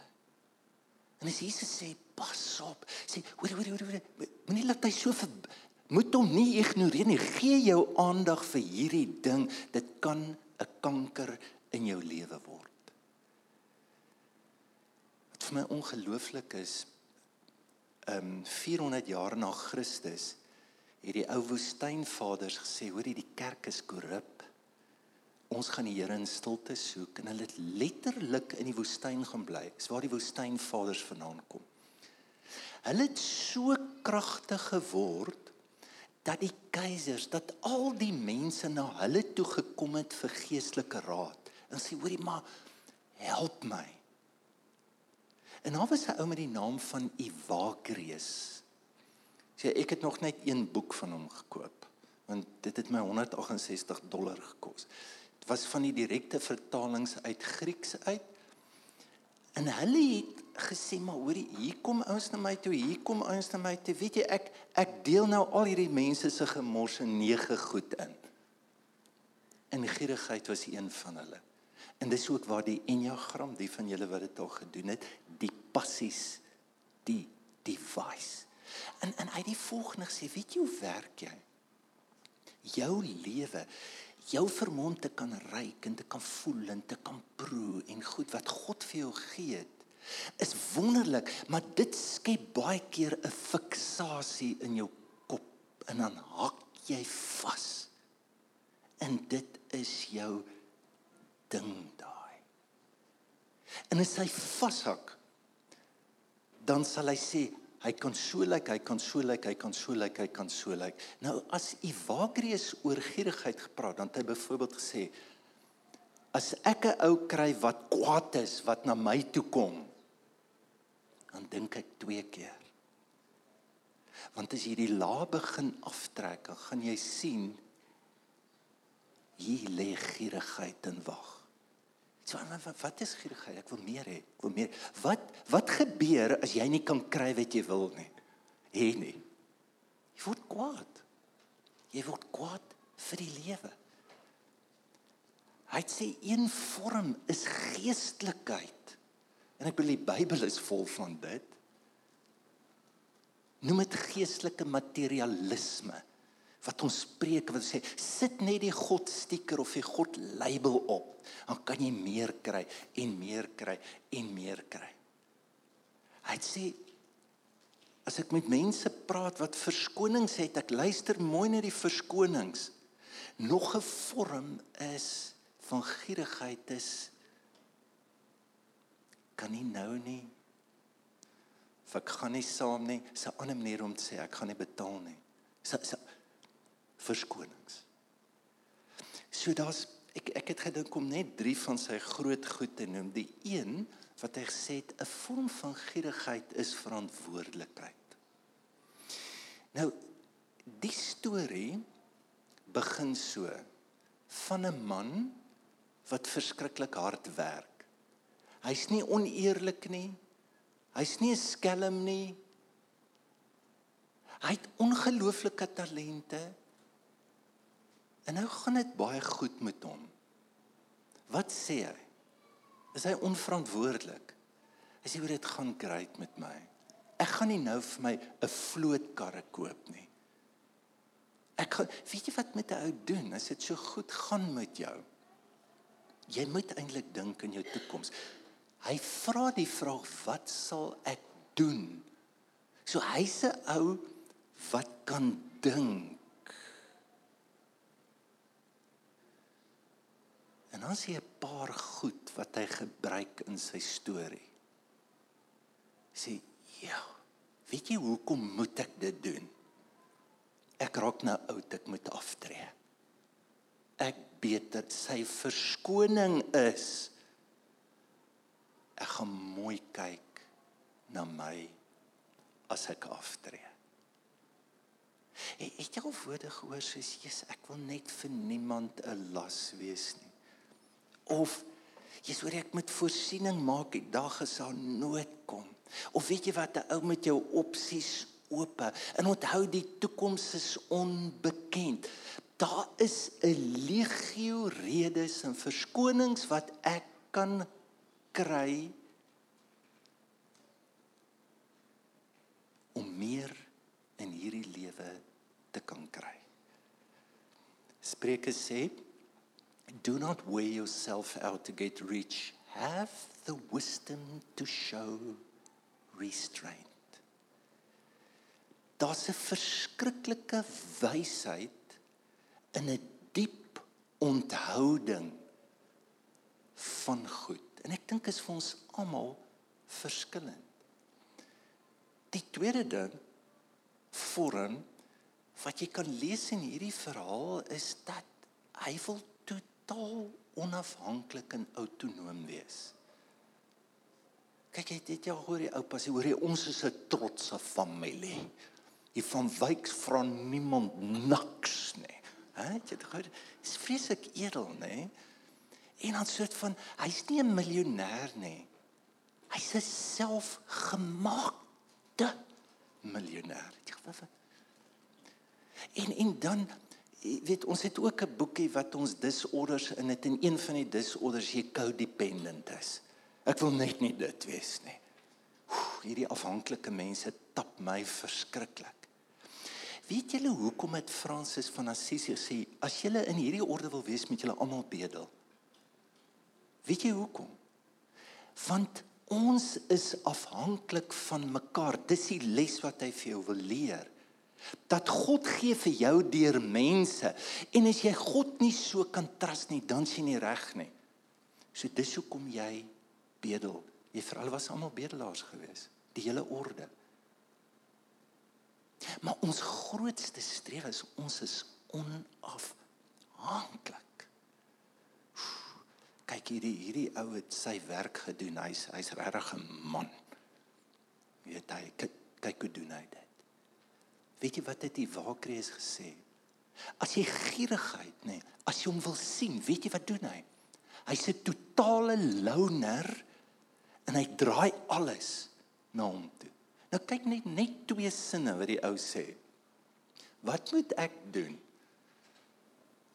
En 1.18 1.26
as 1.26 1.38
Jesus 1.38 1.70
sê 1.80 1.96
pas 2.14 2.60
op, 2.60 2.84
sê 3.06 3.22
hoor 3.36 3.50
hoor 3.50 3.70
hoor 3.70 3.82
hoor. 3.82 4.28
Moenie 4.46 4.66
laat 4.66 4.84
hy 4.86 4.90
so 4.94 5.12
ver, 5.12 5.30
moet 5.88 6.14
hom 6.14 6.28
nie 6.32 6.58
ignoreer 6.60 7.08
nie. 7.08 7.18
Gee 7.18 7.58
jou 7.64 7.80
aandag 8.00 8.44
vir 8.52 8.64
hierdie 8.64 9.08
ding. 9.24 9.48
Dit 9.72 9.98
kan 10.00 10.36
'n 10.58 10.68
kanker 10.80 11.38
in 11.70 11.86
jou 11.86 12.02
lewe 12.02 12.40
word. 12.44 12.92
Wat 15.30 15.44
vir 15.44 15.54
my 15.54 15.64
ongelooflik 15.68 16.54
is, 16.54 16.86
ehm 18.06 18.18
um, 18.18 18.44
400 18.44 19.06
jaar 19.06 19.36
na 19.36 19.50
Christus 19.50 20.36
het 21.00 21.14
die 21.14 21.28
ou 21.30 21.42
woestynvaders 21.42 22.58
gesê, 22.58 22.90
hoor 22.90 23.06
jy 23.06 23.14
die 23.14 23.32
kerk 23.34 23.66
is 23.66 23.84
korrup 23.86 24.38
ons 25.54 25.70
gaan 25.72 25.88
die 25.88 25.96
Here 25.96 26.16
in 26.18 26.26
stilte 26.28 26.76
soek 26.76 27.22
en 27.22 27.30
hulle 27.32 27.46
het 27.46 27.56
letterlik 27.80 28.54
in 28.60 28.68
die 28.68 28.76
woestyn 28.76 29.24
gaan 29.26 29.46
bly. 29.48 29.64
Dis 29.76 29.88
waar 29.88 30.04
die 30.04 30.12
woestynvaders 30.12 31.04
vandaan 31.08 31.40
kom. 31.48 31.64
Hulle 32.84 33.08
het 33.08 33.20
so 33.20 33.76
kragtig 34.06 34.68
geword 34.72 35.47
dat 36.28 36.42
die 36.44 36.52
keisers, 36.74 37.28
dat 37.32 37.54
al 37.66 37.94
die 37.96 38.12
mense 38.12 38.68
na 38.68 38.84
hulle 39.00 39.22
toe 39.32 39.46
gekom 39.48 39.96
het 39.96 40.12
vir 40.20 40.34
geestelike 40.44 41.00
raad. 41.06 41.52
En 41.72 41.80
sê 41.80 41.96
hoorie 41.96 42.20
maar 42.20 42.44
help 43.24 43.64
my. 43.64 43.86
En 45.64 45.72
daar 45.72 45.88
was 45.88 46.06
'n 46.06 46.20
ou 46.20 46.26
met 46.28 46.38
die 46.38 46.52
naam 46.52 46.78
van 46.78 47.10
Evagrius. 47.16 48.62
Sê 49.56 49.72
ek 49.74 49.90
het 49.90 50.00
nog 50.00 50.20
net 50.20 50.36
een 50.44 50.70
boek 50.70 50.94
van 50.94 51.12
hom 51.12 51.28
gekoop 51.28 51.78
want 52.28 52.46
dit 52.60 52.76
het 52.76 52.90
my 52.90 53.00
168 53.00 54.00
dollar 54.08 54.36
gekos 54.36 54.86
was 55.48 55.64
van 55.64 55.86
die 55.86 55.94
direkte 55.96 56.40
vertalings 56.40 57.16
uit 57.22 57.42
Grieks 57.42 57.96
uit. 58.04 58.22
En 59.52 59.70
hulle 59.78 60.02
het 60.16 60.42
gesê 60.60 60.98
maar 61.00 61.18
hoorie, 61.18 61.46
hier 61.58 61.76
kom 61.84 62.02
ouens 62.02 62.30
na 62.32 62.38
my 62.40 62.54
toe, 62.56 62.72
hier 62.74 63.00
kom 63.06 63.22
ouens 63.26 63.50
na 63.52 63.60
my 63.62 63.74
toe. 63.84 63.94
Weet 63.98 64.20
jy 64.20 64.24
ek 64.38 64.48
ek 64.78 64.96
deel 65.06 65.28
nou 65.30 65.44
al 65.56 65.70
hierdie 65.70 65.90
mense 65.92 66.30
se 66.32 66.46
gemors 66.48 67.00
en 67.04 67.12
nege 67.18 67.56
goed 67.60 67.94
in. 68.00 68.14
En 69.76 69.86
gierigheid 69.88 70.48
was 70.48 70.66
een 70.66 70.90
van 70.90 71.20
hulle. 71.22 71.40
En 71.98 72.08
dis 72.08 72.28
ook 72.30 72.46
waar 72.48 72.64
die 72.64 72.80
enneagram, 72.86 73.56
die 73.58 73.70
van 73.70 73.88
julle 73.90 74.06
wat 74.08 74.26
dit 74.26 74.38
al 74.38 74.52
gedoen 74.54 74.94
het, 74.94 75.06
die 75.38 75.52
passies 75.72 76.40
die 77.08 77.24
device. 77.66 78.46
En 79.04 79.14
en 79.16 79.32
het 79.34 79.48
die 79.48 79.56
volgende 79.56 80.08
gesê, 80.08 80.28
weet 80.32 80.54
jy 80.54 80.64
hoe 80.64 80.76
werk 80.80 81.24
jy? 81.26 81.34
Jou 82.68 83.00
lewe 83.04 83.64
jou 84.28 84.44
vermoë 84.52 85.00
te 85.06 85.10
kan 85.16 85.32
ryk 85.52 85.88
en 85.88 85.96
te 85.96 86.04
kan 86.04 86.20
voel 86.20 86.68
en 86.74 86.82
te 86.86 86.98
kan 87.02 87.20
proe 87.40 87.82
en 87.88 88.02
goed 88.04 88.32
wat 88.34 88.48
God 88.48 88.84
vir 88.90 89.00
jou 89.06 89.12
gee 89.16 89.62
het 89.62 89.77
is 90.42 90.54
wonderlik 90.74 91.30
maar 91.48 91.64
dit 91.74 91.94
skep 91.94 92.52
baie 92.54 92.80
keer 92.90 93.18
'n 93.18 93.30
fiksasie 93.30 94.56
in 94.60 94.76
jou 94.82 94.88
kop 95.26 95.84
en 95.88 95.98
dan 96.04 96.16
hak 96.38 96.64
jy 96.86 97.04
vas 97.04 97.88
en 99.00 99.18
dit 99.28 99.58
is 99.70 99.92
jou 100.10 100.42
ding 101.48 101.72
daai 101.96 102.36
en 103.90 104.00
as 104.00 104.16
hy 104.16 104.28
vashak 104.28 105.16
dan 106.64 106.84
sal 106.84 107.08
hy 107.08 107.16
sê 107.16 107.48
Hy 107.78 107.92
kan 107.94 108.14
so 108.14 108.42
lyk, 108.42 108.50
like, 108.50 108.72
hy 108.74 108.78
kan 108.82 108.98
so 108.98 109.20
lyk, 109.22 109.28
like, 109.28 109.46
hy 109.52 109.54
kan 109.54 109.74
so 109.74 109.94
lyk, 109.94 110.00
like, 110.18 110.22
hy 110.24 110.32
kan 110.34 110.48
so 110.50 110.74
lyk. 110.74 111.02
Nou 111.22 111.36
as 111.54 111.76
Evagrius 111.86 112.72
oor 112.82 112.98
gierigheid 113.12 113.60
gepraat, 113.68 114.00
dan 114.00 114.10
het 114.10 114.18
hy 114.18 114.24
byvoorbeeld 114.32 114.74
gesê 114.74 115.06
as 116.34 116.54
ek 116.66 116.84
'n 116.86 116.98
ou 117.06 117.26
kry 117.30 117.54
wat 117.62 117.88
kwaad 117.90 118.34
is 118.42 118.62
wat 118.66 118.84
na 118.84 118.94
my 118.94 119.22
toe 119.32 119.42
kom, 119.50 119.86
dan 121.32 121.46
dink 121.50 121.78
ek 121.80 121.96
twee 122.02 122.24
keer. 122.32 122.66
Want 124.34 124.54
as 124.56 124.66
jy 124.66 124.74
die 124.78 124.92
la 124.94 125.26
begin 125.30 125.72
aftrek, 125.86 126.50
dan 126.50 126.60
gaan 126.66 126.84
jy 126.84 126.96
sien 126.98 127.48
hier 129.38 129.68
lê 129.70 129.92
gierigheid 129.94 130.88
in 130.90 130.98
wag. 131.06 131.34
So 132.28 132.40
wat, 132.82 133.00
is 133.00 133.14
gierigheid? 133.16 133.62
Ek 133.62 133.70
wil 133.72 133.80
meer 133.86 134.08
hê. 134.10 134.18
Ek 134.20 134.44
wil 134.44 134.52
meer. 134.52 134.72
Wat 135.00 135.22
wat 135.48 135.70
gebeur 135.78 136.34
as 136.42 136.52
jy 136.58 136.66
nie 136.68 136.82
kan 136.84 137.00
kry 137.08 137.30
wat 137.38 137.54
jy 137.56 137.62
wil 137.64 137.86
nie? 137.96 138.08
Hê 138.74 138.88
nie. 139.00 139.14
Jy 140.18 140.26
word 140.26 140.42
kwaad. 140.50 141.00
Jy 141.94 142.02
word 142.04 142.26
kwaad 142.34 142.74
vir 143.08 143.22
die 143.22 143.30
lewe. 143.46 143.72
Hy 145.72 145.82
sê 145.88 146.10
een 146.26 146.44
vorm 146.52 147.14
is 147.32 147.46
geestelikheid. 147.48 148.97
En 149.58 149.70
ek 149.70 149.76
bedoel 149.78 149.96
die 149.96 150.08
Bybel 150.10 150.44
is 150.46 150.58
vol 150.68 150.84
van 150.86 151.16
dit. 151.22 151.56
Noem 153.66 153.82
dit 153.82 153.98
geestelike 154.12 154.66
materialisme 154.68 156.04
wat 156.66 156.82
ons 156.84 156.98
preek 157.18 157.50
wat 157.54 157.64
sê 157.64 157.80
sit 157.98 158.42
net 158.44 158.60
die 158.64 158.74
God 158.74 159.08
stiker 159.10 159.62
of 159.62 159.72
die 159.76 159.84
God 159.84 160.18
label 160.40 160.80
op 160.90 161.18
dan 161.48 161.60
kan 161.66 161.80
jy 161.80 161.90
meer 161.94 162.34
kry 162.44 162.64
en 163.00 163.14
meer 163.20 163.48
kry 163.56 163.76
en 164.16 164.30
meer 164.34 164.62
kry. 164.70 164.88
Hy 166.28 166.36
sê 166.44 166.64
as 168.08 168.18
ek 168.22 168.32
met 168.36 168.48
mense 168.48 168.88
praat 169.08 169.40
wat 169.42 169.56
verskonings 169.56 170.38
het, 170.40 170.56
ek 170.60 170.72
luister 170.72 171.20
mooi 171.20 171.48
na 171.52 171.60
die 171.64 171.74
verskonings. 171.74 172.70
Nog 173.38 173.76
'n 173.76 173.84
vorm 173.84 174.60
is 174.94 175.34
van 175.68 175.82
gierigheid 175.84 176.70
is 176.70 177.10
kan 179.38 179.52
nie 179.54 179.64
nou 179.64 179.98
nie. 180.02 180.24
Ek 181.96 182.10
gaan 182.18 182.34
nie 182.36 182.44
saam 182.44 182.86
nie. 182.86 183.00
Dis 183.12 183.26
'n 183.26 183.38
ander 183.38 183.56
manier 183.56 183.82
om 183.82 183.94
te 183.94 184.02
sê 184.02 184.18
ek 184.18 184.34
gaan 184.34 184.48
nie 184.48 184.58
betaal 184.58 185.00
nie. 185.00 185.16
Dis 185.62 185.94
verskonings. 186.96 187.84
So 189.30 189.54
daar's 189.54 189.86
ek 190.18 190.32
ek 190.36 190.48
het 190.48 190.60
gedink 190.60 190.94
om 190.98 191.08
net 191.08 191.36
drie 191.38 191.56
van 191.56 191.78
sy 191.78 191.98
groot 191.98 192.46
goed 192.46 192.76
te 192.76 192.86
noem. 192.86 193.12
Die 193.14 193.28
een 193.44 193.86
wat 194.20 194.36
hy 194.36 194.44
gesê 194.44 194.80
het 194.82 194.94
'n 195.00 195.06
vorm 195.06 195.48
van 195.48 195.74
gierigheid 195.74 196.52
is 196.54 196.74
verantwoordelikheid. 196.74 197.94
Nou 199.74 199.92
die 200.80 200.92
storie 200.92 201.84
begin 202.66 203.14
so 203.16 203.48
van 204.26 204.66
'n 204.66 204.84
man 204.84 205.32
wat 206.08 206.26
verskriklik 206.26 206.94
hard 206.94 207.34
werk. 207.34 207.67
Hy's 208.66 208.88
nie 208.90 209.02
oneerlik 209.04 209.88
nie. 209.90 210.16
Hy's 210.94 211.18
nie 211.20 211.32
'n 211.32 211.36
skelm 211.36 212.04
nie. 212.04 212.36
Hy 214.40 214.54
het 214.54 214.68
ongelooflike 214.78 215.72
talente. 215.74 216.54
En 218.24 218.34
nou 218.34 218.46
gaan 218.46 218.74
dit 218.74 218.96
baie 218.96 219.20
goed 219.20 219.60
met 219.60 219.82
hom. 219.82 220.08
Wat 221.32 221.50
sê 221.52 221.84
hy? 221.84 221.96
Is 222.94 223.04
hy 223.04 223.14
onverantwoordelik? 223.14 224.34
Hy 225.02 225.08
sê 225.08 225.20
dit 225.26 225.44
gaan 225.44 225.74
great 225.78 226.18
met 226.18 226.38
my. 226.38 226.56
Ek 227.18 227.28
gaan 227.28 227.48
nie 227.48 227.62
nou 227.62 227.80
vir 227.80 228.02
my 228.02 228.14
'n 228.14 228.48
vlootkarre 228.48 229.42
koop 229.50 229.88
nie. 229.88 230.08
Ek 231.58 231.74
gaan, 231.74 231.88
weet 232.06 232.26
jy 232.26 232.34
wat 232.36 232.54
met 232.54 232.70
'n 232.70 232.82
ou 232.86 232.92
doen 233.04 233.32
as 233.34 233.48
dit 233.48 233.62
so 233.62 233.74
goed 233.74 234.12
gaan 234.12 234.54
met 234.54 234.76
jou? 234.76 235.02
Jy 236.28 236.46
moet 236.46 236.74
eintlik 236.76 237.14
dink 237.14 237.42
aan 237.42 237.52
jou 237.52 237.64
toekoms. 237.64 238.10
Hy 238.86 238.98
vra 238.98 239.50
die 239.50 239.66
vraag 239.66 240.06
wat 240.24 240.48
sal 240.48 240.94
ek 241.04 241.20
doen? 241.54 242.04
So 242.84 243.00
hy's 243.00 243.44
'n 243.44 243.56
ou 243.74 243.98
wat 244.70 244.90
kan 245.04 245.34
dink 245.60 246.18
En 250.78 250.84
dan 250.84 250.96
sien 250.96 251.16
'n 251.16 251.38
paar 251.38 251.72
goed 251.74 252.30
wat 252.34 252.54
hy 252.54 252.66
gebruik 252.66 253.40
in 253.50 253.58
sy 253.58 253.78
storie. 253.78 254.50
Sê, 256.14 256.40
"Ja, 256.80 257.02
weet 257.66 257.88
jy 257.88 257.96
hoekom 257.96 258.54
moet 258.54 258.78
ek 258.78 259.00
dit 259.00 259.22
doen? 259.22 259.50
Ek 260.78 260.96
raak 260.96 261.22
nou 261.22 261.38
oud, 261.48 261.74
ek 261.74 261.86
moet 261.86 262.10
aftree. 262.10 262.68
Ek 263.96 264.40
beter 264.40 264.84
sy 264.88 265.24
verskoning 265.24 266.54
is 266.54 267.10
ek 269.00 269.08
gaan 269.16 269.32
mooi 269.32 269.80
kyk 269.92 270.42
na 271.14 271.24
my 271.24 271.68
as 272.68 272.88
ek 272.90 273.04
aftree." 273.04 273.66
Het 275.58 275.94
jy 275.94 276.02
al 276.02 276.14
woorde 276.24 276.50
gehoor 276.50 276.82
soos 276.82 277.12
Jesus, 277.22 277.46
ek 277.52 277.68
wil 277.70 277.78
net 277.86 278.10
vir 278.10 278.30
niemand 278.30 279.00
'n 279.06 279.32
las 279.32 279.72
wees 279.78 280.14
nie. 280.20 280.32
Of 281.38 281.64
jy's 282.22 282.40
hoor 282.40 282.56
ek 282.58 282.74
moet 282.74 282.90
voorsiening 282.90 283.60
maak 283.62 283.92
die 283.92 284.10
dag 284.10 284.40
as 284.42 284.56
daar 284.58 284.74
nood 284.74 285.28
kom. 285.46 285.66
Of 286.12 286.28
weet 286.28 286.46
jy 286.46 286.52
wat 286.52 286.76
'n 286.76 286.92
ou 286.94 287.00
met 287.02 287.24
jou 287.24 287.38
opsies 287.52 288.26
oop 288.50 288.80
en 289.16 289.26
onthou 289.26 289.68
die 289.68 289.98
toekoms 290.00 290.54
is 290.54 290.76
onbekend. 290.88 292.08
Daar 292.56 292.88
is 292.96 293.30
'n 293.42 293.86
legio 293.86 294.66
redes 294.66 295.42
en 295.42 295.54
verskonings 295.54 296.46
wat 296.46 296.70
ek 296.82 297.04
kan 297.30 297.66
kry 298.32 298.90
om 302.98 303.08
meer 303.18 303.54
in 304.18 304.32
hierdie 304.34 304.66
lewe 304.74 305.10
te 305.70 305.80
kan 305.80 306.04
kry 306.10 306.38
Spreuke 308.00 308.52
sê 308.54 308.88
Do 310.02 310.18
not 310.18 310.46
wear 310.46 310.64
yourself 310.64 311.36
out 311.42 311.64
to 311.64 311.72
get 311.72 312.00
rich. 312.00 312.54
Have 312.74 313.10
the 313.44 313.56
wisdom 313.70 314.42
to 314.56 314.64
show 314.64 315.18
restraint. 316.16 316.86
Daar's 318.98 319.28
'n 319.28 319.34
verskriklike 319.34 320.64
wysheid 321.00 321.98
in 322.72 322.88
'n 322.88 323.08
diep 323.32 323.80
onthouding 324.18 325.32
van 326.74 327.28
goed. 327.28 327.67
En 327.84 327.94
ek 327.94 328.08
dink 328.10 328.26
is 328.30 328.40
vir 328.44 328.54
ons 328.54 328.70
almal 329.00 329.34
verskillend. 330.00 330.64
Die 332.34 332.44
tweede 332.52 332.84
ding 332.84 333.14
vorm 334.12 334.76
wat 335.62 335.80
jy 335.80 335.88
kan 335.92 336.08
lees 336.20 336.50
in 336.54 336.62
hierdie 336.62 336.94
verhaal 336.94 337.62
is 337.74 337.94
dat 338.06 338.46
hy 338.84 338.94
wil 339.06 339.18
totaal 339.48 340.28
onafhanklik 340.60 341.56
en 341.56 341.66
autonoom 341.80 342.44
wees. 342.46 342.78
Kyk, 344.74 344.92
jy 344.92 344.98
het 345.08 345.30
jou 345.30 345.38
hoor 345.46 345.64
die 345.64 345.72
oupa 345.74 345.98
sê 345.98 346.12
hoor 346.14 346.28
jy 346.28 346.36
ons 346.44 346.66
is 346.70 346.84
'n 346.84 347.08
trotse 347.08 347.58
familie. 347.58 348.38
Hier 349.14 349.24
van 349.24 349.48
Wyk 349.48 349.88
vra 349.88 350.22
niemand 350.22 350.94
niks 351.00 351.96
nie. 351.96 352.18
Hè? 352.52 352.74
Jy 352.74 352.94
het 352.94 353.04
gehoor, 353.04 353.28
is 353.62 353.76
vreeslik 353.76 354.28
edel, 354.36 354.68
nê? 354.78 355.08
En 355.98 356.12
dan 356.12 356.26
soort 356.26 356.54
van 356.54 356.76
hy's 356.96 357.24
nie 357.28 357.42
'n 357.42 357.54
miljonair 357.54 358.30
nie. 358.34 358.66
Hy's 359.48 359.74
'n 359.74 359.80
selfgemaakte 359.80 362.36
miljonair. 363.00 363.72
En 365.92 366.16
en 366.16 366.38
dan 366.38 366.68
weet 367.20 367.64
ons 367.64 367.82
het 367.82 367.98
ook 367.98 368.22
'n 368.22 368.36
boekie 368.36 368.70
wat 368.70 368.94
ons 368.94 369.18
disorders 369.18 369.90
in 369.90 370.06
dit 370.06 370.24
en 370.24 370.38
een 370.40 370.58
van 370.58 370.74
die 370.74 370.88
disorders 370.88 371.52
jy 371.52 371.70
codependent 371.72 372.70
is. 372.70 373.00
Ek 373.42 373.58
wil 373.58 373.70
net 373.70 374.00
nie 374.00 374.16
dit 374.16 374.44
wees 374.44 374.80
nie. 374.84 374.98
Oef, 375.68 376.00
hierdie 376.02 376.28
afhanklike 376.28 376.90
mense 376.90 377.34
tap 377.52 377.80
my 377.80 378.04
verskriklik. 378.04 379.08
Weet 380.06 380.30
julle 380.30 380.48
hoekom 380.48 380.94
het 380.94 381.10
Fransis 381.10 381.68
van 381.68 381.88
Assisi 381.88 382.36
sê 382.36 382.66
as 382.78 383.02
julle 383.02 383.26
in 383.26 383.34
hierdie 383.34 383.64
orde 383.64 383.88
wil 383.88 384.04
wees 384.04 384.26
met 384.26 384.40
julle 384.40 384.56
almal 384.56 384.84
bedel? 384.88 385.30
Weet 386.88 387.06
jy 387.06 387.14
hoekom? 387.16 387.48
Want 388.66 389.02
ons 389.34 389.74
is 389.92 390.14
afhanklik 390.26 391.12
van 391.28 391.44
mekaar. 391.52 392.00
Dis 392.08 392.30
die 392.32 392.40
les 392.56 392.78
wat 392.82 393.04
hy 393.04 393.10
vir 393.12 393.36
jou 393.36 393.42
wil 393.50 393.66
leer 393.74 394.06
dat 394.90 395.08
God 395.08 395.46
gee 395.46 395.74
vir 395.78 395.92
jou 395.94 396.22
deur 396.32 396.60
mense 396.60 397.30
en 397.78 397.86
as 397.86 398.00
jy 398.02 398.12
God 398.16 398.60
nie 398.62 398.72
so 398.74 399.04
kan 399.14 399.28
trust 399.40 399.70
nie 399.72 399.82
dan 399.86 400.06
sien 400.08 400.28
jy 400.30 400.38
reg 400.42 400.74
nie. 400.80 400.90
So 401.72 401.88
dis 401.94 402.14
hoekom 402.18 402.48
jy 402.50 402.84
bedel. 403.42 403.84
Jy 404.10 404.22
veral 404.24 404.50
was 404.50 404.70
almal 404.72 404.90
bedelaars 404.94 405.44
geweest, 405.50 405.90
die 406.16 406.24
hele 406.26 406.42
orde. 406.42 406.88
Maar 409.22 409.36
ons 409.46 409.60
grootste 409.62 410.42
strewe 410.42 410.90
is 410.90 411.04
ons 411.22 411.40
is 411.46 411.56
onafhanklik. 411.94 414.07
Kyk 416.28 416.52
hierdie 416.52 416.76
hierdie 416.76 417.08
ou 417.20 417.30
het 417.32 417.54
sy 417.56 417.78
werk 417.88 418.20
gedoen. 418.26 418.60
Hy's 418.60 418.86
hy's 418.92 419.14
regtig 419.16 419.54
'n 419.56 419.64
man. 419.92 420.10
Weet 421.44 421.70
hy 421.72 421.92
kyk, 421.96 422.14
kyk 422.40 422.60
hoe 422.60 422.70
doen 422.70 422.90
hy 422.92 423.04
dit. 423.10 423.28
Weet 424.40 424.56
jy 424.56 424.62
wat 424.66 424.80
dit 424.80 424.94
die 424.94 425.08
Waakreus 425.08 425.70
gesê? 425.72 426.12
As 427.02 427.16
jy 427.16 427.24
gierigheid, 427.24 428.14
nê, 428.24 428.36
nee, 428.36 428.42
as 428.68 428.84
jy 428.84 428.92
hom 428.92 429.00
wil 429.00 429.16
sien, 429.18 429.58
weet 429.64 429.88
jy 429.88 429.90
wat 429.90 430.06
doen 430.06 430.28
hy? 430.28 430.44
Hy's 431.08 431.28
'n 431.28 431.42
totale 431.42 432.16
loner 432.44 433.08
en 434.06 434.14
hy 434.14 434.26
draai 434.36 434.72
alles 434.88 435.48
na 435.92 436.04
hom 436.04 436.30
toe. 436.38 436.50
Nou 436.92 437.00
kyk 437.04 437.24
net 437.24 437.46
net 437.46 437.86
twee 437.88 438.10
sinne 438.10 438.54
wat 438.56 438.68
die 438.68 438.80
ou 438.84 438.94
sê. 438.96 439.34
Wat 440.40 440.72
moet 440.72 440.92
ek 440.96 441.12
doen? 441.32 441.58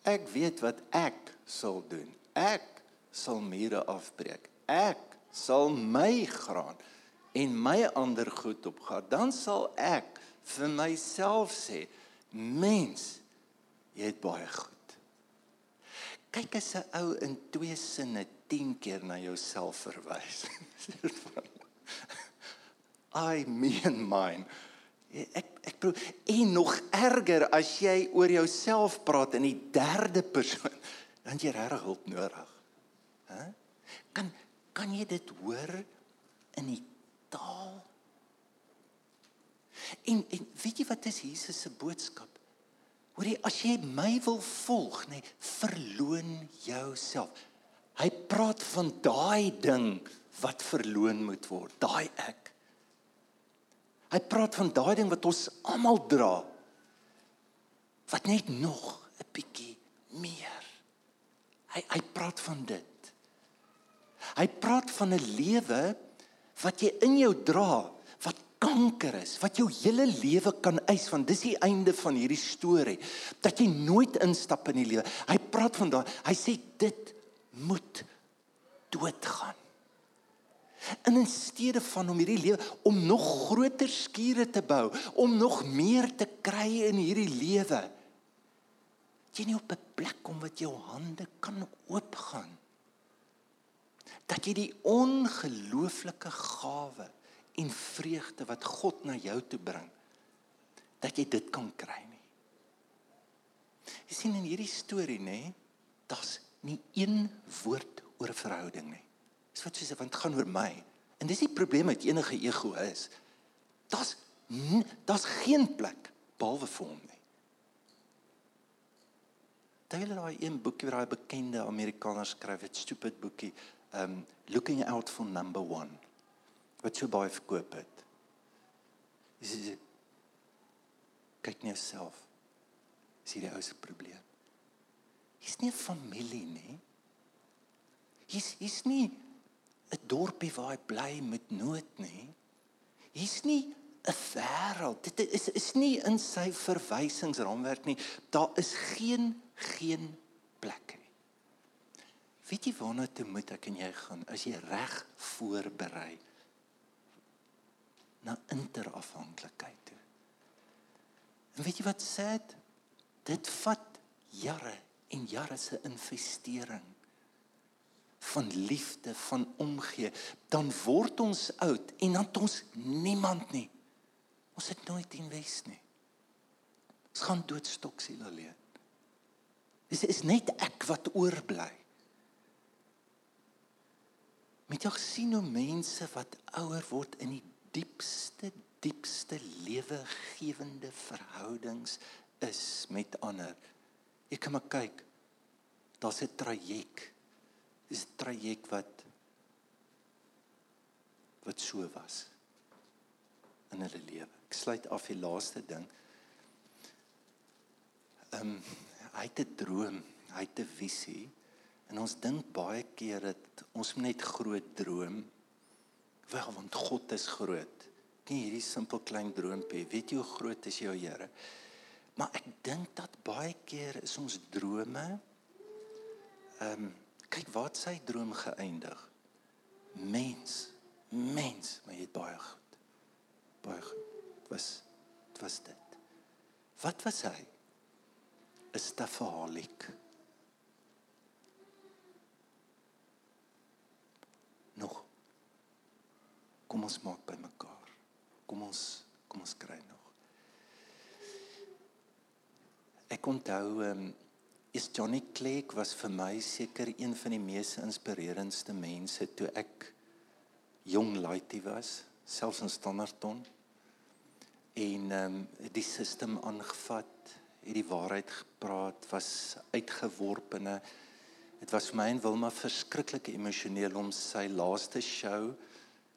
Ek 0.04 0.28
weet 0.34 0.60
wat 0.60 0.82
ek 0.92 1.32
sal 1.46 1.82
doen. 1.88 2.10
Ek 2.36 2.83
sal 3.14 3.42
mure 3.42 3.84
afbreek. 3.90 4.50
Ek 4.66 5.00
sal 5.34 5.70
my 5.70 6.26
graan 6.30 6.78
en 7.38 7.56
my 7.58 7.86
ander 7.98 8.30
goed 8.32 8.66
opgaan. 8.70 9.06
Dan 9.10 9.34
sal 9.34 9.70
ek 9.78 10.20
vir 10.54 10.70
myself 10.74 11.54
sê, 11.56 11.86
mens, 12.34 13.20
jy 13.94 14.10
het 14.10 14.22
baie 14.22 14.48
goed. 14.50 14.70
Kyk 16.34 16.56
as 16.58 16.76
'n 16.76 16.86
ou 16.98 17.14
in 17.22 17.38
twee 17.54 17.76
sinne 17.76 18.26
10 18.50 18.80
keer 18.80 19.04
na 19.06 19.18
jouself 19.18 19.86
verwys. 19.86 20.46
I 23.14 23.46
mean 23.46 24.02
mine. 24.10 24.46
Ek 25.14 25.62
ek 25.62 25.78
probeer 25.78 26.14
en 26.26 26.54
nog 26.54 26.74
erger 26.90 27.46
as 27.54 27.78
jy 27.80 28.10
oor 28.14 28.32
jouself 28.32 29.04
praat 29.06 29.38
in 29.38 29.46
die 29.46 29.70
derde 29.72 30.24
persoon, 30.24 30.74
dan 31.22 31.38
jy 31.38 31.54
regtig 31.54 31.86
hulp 31.86 32.08
nodig. 32.10 32.53
Hæ? 33.34 33.50
Kan 34.16 34.32
kan 34.74 34.94
jy 34.96 35.06
dit 35.06 35.34
hoor 35.42 35.74
in 36.58 36.70
die 36.72 36.82
taal? 37.34 37.76
En 40.10 40.24
en 40.30 40.48
weet 40.64 40.82
jy 40.82 40.86
wat 40.90 41.10
is 41.10 41.22
Jesus 41.26 41.60
se 41.66 41.70
boodskap? 41.70 42.30
Hoorie, 43.14 43.38
as 43.46 43.60
jy 43.62 43.76
my 43.78 44.16
wil 44.26 44.40
volg, 44.42 45.04
nê, 45.12 45.20
nee, 45.20 45.34
verloon 45.60 46.32
jouself. 46.66 47.44
Hy 48.02 48.10
praat 48.30 48.64
van 48.72 48.90
daai 49.06 49.54
ding 49.62 50.00
wat 50.42 50.66
verloon 50.66 51.22
moet 51.28 51.46
word, 51.52 51.76
daai 51.78 52.10
ek. 52.26 52.50
Hy 54.14 54.22
praat 54.30 54.58
van 54.58 54.72
daai 54.74 54.96
ding 54.98 55.12
wat 55.14 55.26
ons 55.30 55.46
almal 55.70 56.02
dra. 56.10 56.34
Wat 58.14 58.26
net 58.30 58.50
nog 58.50 59.02
'n 59.22 59.30
bietjie 59.34 59.78
meer. 60.22 60.64
Hy 61.74 61.82
hy 61.90 62.02
praat 62.14 62.40
van 62.40 62.66
dit. 62.66 62.93
Hy 64.38 64.48
praat 64.48 64.90
van 64.92 65.14
'n 65.14 65.36
lewe 65.38 65.96
wat 66.64 66.82
jy 66.82 66.92
in 67.02 67.18
jou 67.18 67.34
dra 67.44 67.90
wat 68.24 68.40
kanker 68.60 69.16
is, 69.22 69.38
wat 69.42 69.58
jou 69.58 69.68
hele 69.70 70.06
lewe 70.06 70.54
kan 70.62 70.80
eis 70.88 71.10
want 71.12 71.28
dis 71.28 71.42
die 71.42 71.58
einde 71.58 71.94
van 71.94 72.16
hierdie 72.16 72.40
storie 72.40 73.00
dat 73.42 73.60
jy 73.60 73.68
nooit 73.68 74.16
instap 74.24 74.70
in 74.70 74.80
die 74.84 74.90
lewe. 74.94 75.04
Hy 75.28 75.38
praat 75.38 75.76
van 75.76 75.90
daai, 75.90 76.06
hy 76.26 76.34
sê 76.34 76.58
dit 76.78 77.14
moet 77.52 78.04
doodgaan. 78.90 79.58
En 81.08 81.16
in 81.16 81.28
steede 81.28 81.82
van 81.82 82.10
om 82.12 82.18
hierdie 82.20 82.42
lewe 82.42 82.60
om 82.84 83.06
nog 83.08 83.24
groter 83.48 83.90
skure 83.90 84.50
te 84.52 84.62
bou, 84.62 84.90
om 85.16 85.38
nog 85.38 85.62
meer 85.66 86.10
te 86.16 86.28
kry 86.44 86.84
in 86.90 87.00
hierdie 87.00 87.30
lewe. 87.30 87.84
Jy 89.34 89.46
nie 89.46 89.56
op 89.56 89.72
'n 89.72 89.80
plek 89.96 90.18
kom 90.22 90.40
wat 90.40 90.60
jou 90.60 90.74
hande 90.92 91.28
kan 91.40 91.68
oopgaan. 91.88 92.63
Dat 94.30 94.46
jy 94.46 94.54
die 94.54 94.72
ongelooflike 94.88 96.32
gawe 96.32 97.10
en 97.60 97.70
vreugde 97.70 98.46
wat 98.50 98.64
God 98.64 99.04
na 99.06 99.16
jou 99.20 99.38
toe 99.42 99.60
bring, 99.60 99.90
dat 101.04 101.18
jy 101.20 101.26
dit 101.30 101.50
kan 101.54 101.68
kry 101.76 102.00
nie. 102.08 102.24
Jy 104.08 104.16
sien 104.16 104.36
in 104.40 104.48
hierdie 104.48 104.70
storie 104.70 105.20
nê, 105.20 105.54
daar's 106.08 106.40
nie 106.64 106.80
een 106.96 107.28
woord 107.64 108.04
oor 108.18 108.30
'n 108.30 108.42
verhouding 108.44 108.90
nie. 108.92 109.04
Dis 109.54 109.64
wat 109.64 109.78
sê 109.78 109.98
want 109.98 110.12
dit 110.12 110.22
gaan 110.22 110.36
oor 110.36 110.48
my. 110.48 110.84
En 111.20 111.28
dis 111.28 111.40
die 111.40 111.54
probleem 111.54 111.86
met 111.86 112.04
enige 112.04 112.40
ego 112.40 112.74
is. 112.74 113.10
Daar's 113.88 114.16
daar's 115.06 115.26
geen 115.26 115.76
plek 115.76 116.12
behalwe 116.38 116.68
vir 116.68 116.88
hom 116.88 117.02
nie. 117.08 117.20
Daai 119.88 120.06
daai 120.10 120.38
een 120.40 120.62
boekie 120.62 120.90
wat 120.90 120.98
daai 120.98 121.18
bekende 121.18 121.64
Amerikaner 121.66 122.26
skryf, 122.26 122.64
'n 122.64 122.74
stupid 122.74 123.20
boekie, 123.20 123.54
um 123.94 124.26
looking 124.50 124.84
out 124.86 125.10
for 125.10 125.26
number 125.26 125.62
1 125.62 126.00
wat 126.84 126.98
so 126.98 127.08
baie 127.08 127.30
verkoop 127.32 127.78
het. 127.78 128.06
Is 129.40 129.54
kyk 131.44 131.64
net 131.68 131.80
self. 131.80 132.18
Is 133.24 133.36
hierdie 133.36 133.52
ou 133.56 133.62
se 133.64 133.76
probleem. 133.80 134.20
Hier's 135.44 135.60
nie 135.60 135.72
'n 135.72 135.76
familie 135.76 136.46
nie. 136.46 136.80
Hier's 138.28 138.56
hier's 138.60 138.84
nie 138.86 139.12
'n 139.92 140.08
dorpie 140.08 140.52
waar 140.56 140.72
hy 140.72 140.78
bly 140.78 141.22
met 141.22 141.52
nood 141.52 142.00
nie. 142.00 142.34
Hier's 143.12 143.44
nie 143.44 143.76
'n 144.08 144.18
wêreld. 144.34 145.04
Dit 145.04 145.20
is 145.20 145.50
is 145.50 145.74
nie 145.74 146.00
in 146.04 146.20
sy 146.20 146.52
verwysingsraamwerk 146.52 147.86
nie. 147.86 147.98
Daar 148.30 148.52
is 148.56 148.74
geen 148.74 149.42
geen 149.56 150.16
plek 150.60 150.98
nie. 150.98 151.03
Weet 152.54 152.68
jy 152.70 152.74
waarna 152.78 153.08
toe 153.10 153.26
moet 153.26 153.50
ek 153.56 153.66
en 153.72 153.80
jy 153.82 153.88
gaan 153.98 154.20
as 154.30 154.44
jy 154.46 154.54
reg 154.68 154.92
voorberei 155.34 156.12
na 158.28 158.36
interafhanklikheid 158.54 159.80
toe. 159.90 159.98
En 161.58 161.66
weet 161.66 161.82
jy 161.82 161.88
wat 161.88 162.06
sê 162.06 162.28
dit? 162.36 162.54
Dit 163.34 163.50
vat 163.64 163.98
jare 164.38 164.76
en 165.18 165.26
jare 165.32 165.58
se 165.58 165.82
investering 165.90 166.86
van 168.34 168.54
liefde, 168.70 169.16
van 169.26 169.50
omgee, 169.58 170.14
dan 170.54 170.70
word 170.84 171.26
ons 171.26 171.50
oud 171.66 171.98
en 172.06 172.20
dan 172.20 172.30
het 172.30 172.38
ons 172.38 172.62
niemand 172.78 173.50
nie. 173.52 173.68
Ons 174.54 174.70
het 174.76 174.86
nooit 174.88 175.18
invest 175.18 175.74
nie. 175.74 175.80
Ons 177.10 177.26
gaan 177.26 177.48
doodstok 177.50 178.02
siel 178.02 178.22
alleen. 178.30 178.60
Dis 179.90 180.06
is 180.06 180.22
net 180.22 180.54
ek 180.62 180.86
wat 180.94 181.16
oorbly. 181.18 181.72
Met 184.72 184.86
jou 184.86 184.94
sien 184.98 185.34
hoe 185.34 185.46
mense 185.46 186.08
wat 186.14 186.38
ouer 186.60 186.86
word 186.90 187.18
in 187.24 187.36
die 187.36 187.44
diepste 187.76 188.52
diepste 188.84 189.38
lewegewende 189.64 190.90
verhoudings 190.92 191.98
is 192.44 192.86
met 192.92 193.16
ander. 193.24 193.56
Ek 194.28 194.42
kan 194.44 194.52
maar 194.58 194.68
kyk. 194.68 195.04
Daar's 196.04 196.22
'n 196.22 196.36
traject 196.36 197.12
is 197.88 198.04
'n 198.04 198.16
traject 198.16 198.68
wat 198.70 199.04
wat 201.44 201.60
so 201.60 201.88
was 201.94 202.28
in 203.72 203.82
hulle 203.82 204.02
lewe. 204.06 204.28
Ek 204.48 204.54
sluit 204.54 204.88
af 204.88 205.08
die 205.08 205.20
laaste 205.20 205.66
ding. 205.66 205.88
Ehm 208.30 208.42
um, 208.42 208.62
hy 209.14 209.26
het 209.30 209.40
'n 209.40 209.56
droom, 209.56 210.04
hy 210.36 210.44
het 210.44 210.60
'n 210.60 210.76
visie 210.78 211.32
en 211.94 212.02
ons 212.02 212.16
dink 212.18 212.48
baie 212.56 212.82
keer 212.98 213.22
dat 213.30 213.64
ons 213.78 213.94
net 214.02 214.22
groot 214.34 214.72
droom. 214.76 215.20
Wel, 216.34 216.50
want 216.56 216.76
God 216.90 217.14
is 217.14 217.28
groot. 217.30 217.86
Ken 218.26 218.40
hierdie 218.40 218.64
simpel 218.66 219.04
klein 219.06 219.30
droompie. 219.36 219.84
Weet 219.92 220.16
jy 220.16 220.18
hoe 220.18 220.32
groot 220.32 220.66
is 220.72 220.80
jou 220.82 220.96
Here? 220.98 221.30
Maar 222.18 222.34
ek 222.40 222.50
dink 222.66 222.96
dat 222.98 223.14
baie 223.26 223.54
keer 223.70 224.02
is 224.02 224.18
ons 224.22 224.40
drome 224.54 225.06
ehm 226.64 226.86
um, 226.88 226.92
kyk 227.34 227.50
waar 227.50 227.72
sy 227.74 227.96
droom 228.06 228.30
geëindig. 228.38 229.00
Mens, 230.06 230.68
mens, 231.10 231.80
maar 231.86 231.96
jy 231.98 232.06
het 232.06 232.14
baie 232.14 232.38
goed. 232.38 232.76
Baie 233.66 233.82
goed. 233.82 234.12
Dit 234.36 234.52
was 234.54 234.68
dit 235.34 235.42
was 235.42 235.58
dit. 235.66 235.98
Wat 236.84 237.04
was 237.08 237.22
hy? 237.26 237.42
'n 238.74 238.80
Stafaholiek. 238.80 239.90
Nog. 244.74 245.04
Kom 246.84 246.90
ons 246.92 247.04
maak 247.06 247.22
by 247.24 247.36
mekaar. 247.40 247.92
Kom 248.44 248.64
ons 248.66 248.80
kom 249.32 249.40
ons 249.40 249.54
kry 249.56 249.78
nog. 249.88 250.08
Ek 253.16 253.30
onthou 253.32 253.70
ehm 253.86 254.02
um, 254.02 254.10
is 254.76 254.90
Johnny 254.92 255.22
Clegg 255.32 255.78
was 255.80 255.94
vir 256.02 256.12
my 256.12 256.42
seker 256.44 256.92
een 256.92 257.16
van 257.16 257.38
die 257.38 257.40
mees 257.40 257.78
inspirerendste 257.80 258.76
mense 258.76 259.30
toe 259.32 259.48
ek 259.56 259.88
jong 260.92 261.16
laaitie 261.24 261.64
was, 261.64 262.02
selfs 262.28 262.60
in 262.68 262.76
Standerton. 262.76 263.40
En 264.76 265.10
ehm 265.22 265.40
um, 265.40 265.70
die 265.80 265.88
sisteem 265.88 266.36
aangevat, 266.44 267.36
het 267.64 267.78
die 267.80 267.88
waarheid 267.88 268.40
gepraat, 268.42 269.08
was 269.16 269.30
uitgeworpene. 269.72 270.82
Dit 271.62 271.72
was 271.72 271.94
vir 271.94 272.04
my 272.04 272.12
en 272.12 272.26
Wilma 272.28 272.52
verskriklik 272.52 273.32
emosioneel 273.32 273.96
om 274.04 274.12
sy 274.12 274.50
laaste 274.52 275.00
show 275.00 275.54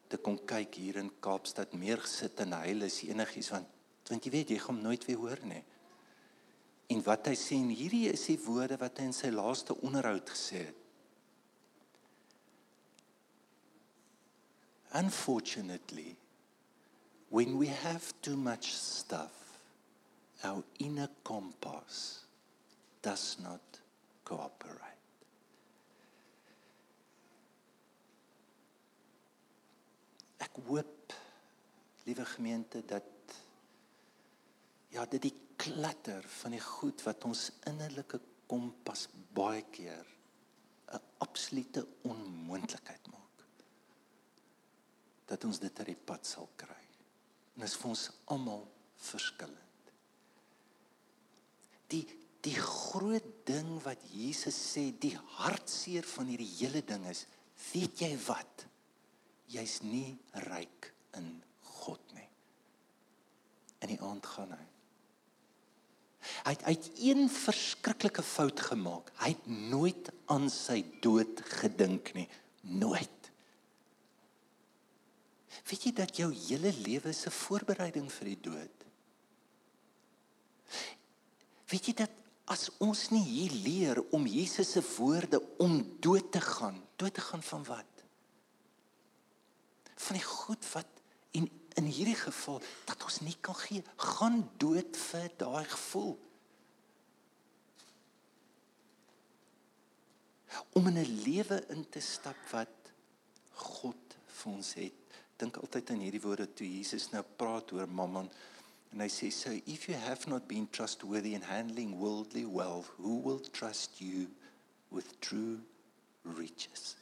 te 0.08 0.20
kon 0.22 0.38
kyk 0.46 0.74
hier 0.78 1.00
in 1.02 1.10
Kaapstad 1.20 1.72
meer 1.74 1.98
gesit 2.02 2.40
en 2.44 2.54
huil 2.62 2.86
is 2.86 3.02
enigiets 3.06 3.50
want 3.54 3.72
Want 4.06 4.26
jy 4.26 4.30
weet 4.30 4.52
jy 4.54 4.58
gaan 4.62 4.82
nooit 4.82 5.04
weer 5.08 5.18
hoor 5.18 5.40
nie. 5.50 5.62
En 6.94 7.00
wat 7.02 7.26
hy 7.26 7.34
sê 7.38 7.58
en 7.58 7.72
hierdie 7.74 8.06
is 8.12 8.26
die 8.30 8.38
woorde 8.44 8.78
wat 8.78 9.00
hy 9.00 9.08
in 9.10 9.16
sy 9.16 9.32
laaste 9.34 9.74
onderhoud 9.82 10.30
gesê 10.30 10.68
het. 10.68 10.82
Unfortunately, 14.96 16.14
when 17.28 17.58
we 17.58 17.66
have 17.66 18.14
too 18.22 18.36
much 18.36 18.70
stuff, 18.72 19.58
our 20.44 20.62
inner 20.78 21.10
compass 21.24 22.22
does 23.02 23.36
not 23.42 23.82
cooperate. 24.24 24.95
Ek 30.56 30.62
hoop 30.64 31.12
liewe 32.06 32.24
gemeente 32.24 32.80
dat 32.88 33.04
ja, 34.88 35.04
dit 35.04 35.20
die 35.20 35.34
klatter 35.60 36.24
van 36.40 36.54
die 36.56 36.62
goed 36.64 37.02
wat 37.04 37.26
ons 37.28 37.50
innerlike 37.68 38.20
kompas 38.48 39.04
baie 39.36 39.64
keer 39.74 40.06
'n 40.96 41.02
absolute 41.18 41.82
onmoontlikheid 42.08 43.10
maak. 43.12 43.44
Dat 45.26 45.44
ons 45.44 45.58
dit 45.58 45.78
uit 45.78 45.86
die 45.86 46.04
pad 46.08 46.26
sal 46.26 46.48
kry. 46.56 46.84
En 47.54 47.60
dit 47.60 47.68
is 47.68 47.76
vir 47.76 47.88
ons 47.88 48.10
almal 48.24 48.64
verskillend. 48.96 49.92
Die 51.88 52.06
die 52.40 52.56
groot 52.62 53.26
ding 53.44 53.82
wat 53.82 53.98
Jesus 54.12 54.54
sê, 54.54 54.92
die 54.98 55.16
hartseer 55.18 56.04
van 56.06 56.26
hierdie 56.30 56.52
hele 56.60 56.84
ding 56.84 57.04
is, 57.10 57.26
weet 57.72 57.98
jy 57.98 58.12
wat? 58.28 58.66
Jy's 59.52 59.80
nie 59.82 60.16
ryk 60.48 60.92
in 61.18 61.42
God 61.62 62.02
nie. 62.14 62.28
In 63.84 63.94
die 63.94 64.00
aand 64.02 64.26
gaan 64.26 64.56
hy 64.56 64.64
Hy 66.46 66.54
het, 66.54 66.64
hy 66.66 66.74
het 66.74 66.88
een 67.02 67.28
verskriklike 67.30 68.22
fout 68.26 68.60
gemaak. 68.68 69.12
Hy 69.22 69.32
het 69.34 69.46
nooit 69.70 70.10
aan 70.32 70.48
sy 70.50 70.80
dood 71.04 71.42
gedink 71.60 72.12
nie. 72.16 72.26
Nooit. 72.66 73.30
Weet 75.66 75.88
jy 75.88 75.92
dat 75.96 76.18
jou 76.18 76.30
hele 76.30 76.72
lewe 76.84 77.10
'n 77.10 77.30
voorbereiding 77.30 78.10
vir 78.12 78.26
die 78.26 78.40
dood? 78.40 78.84
Weet 81.70 81.86
jy 81.86 81.94
dat 81.94 82.10
as 82.46 82.70
ons 82.78 83.10
nie 83.10 83.24
hier 83.24 83.52
leer 83.52 84.02
om 84.10 84.26
Jesus 84.26 84.70
se 84.72 84.82
woorde 84.96 85.40
om 85.58 85.96
dood 86.00 86.32
te 86.32 86.40
gaan, 86.40 86.82
dood 86.96 87.14
te 87.14 87.20
gaan 87.20 87.42
van 87.42 87.64
wat? 87.64 87.95
Van 89.96 90.18
die 90.18 90.24
goed 90.24 90.68
wat 90.72 90.86
en 91.36 91.48
in 91.76 91.88
hierdie 91.92 92.16
geval 92.16 92.62
dat 92.88 93.02
ons 93.04 93.20
nie 93.20 93.36
kan 93.40 93.56
gee, 93.66 93.84
gaan 93.96 94.40
dood 94.60 94.96
vir 94.96 95.28
daai 95.40 95.64
gevoel. 95.68 96.16
Om 100.72 100.86
in 100.86 100.98
'n 100.98 101.22
lewe 101.24 101.64
in 101.68 101.84
te 101.88 102.00
stap 102.00 102.36
wat 102.50 102.92
God 103.52 104.16
vir 104.26 104.52
ons 104.52 104.74
het. 104.74 104.92
Dink 105.36 105.56
altyd 105.56 105.90
aan 105.90 106.04
hierdie 106.04 106.20
woorde 106.20 106.46
toe 106.52 106.68
Jesus 106.68 107.10
nou 107.10 107.24
praat 107.36 107.72
oor 107.72 107.88
Mammon 107.88 108.30
en 108.92 109.00
hy 109.00 109.08
sê 109.12 109.30
so 109.32 109.50
if 109.66 109.88
you 109.88 109.96
have 109.98 110.28
not 110.30 110.46
been 110.48 110.68
trustworthy 110.70 111.34
in 111.34 111.42
handling 111.42 111.98
worldly 112.00 112.44
wealth, 112.44 112.88
who 112.96 113.20
will 113.20 113.40
trust 113.52 114.00
you 114.00 114.28
with 114.90 115.20
true 115.20 115.60
riches? 116.24 116.96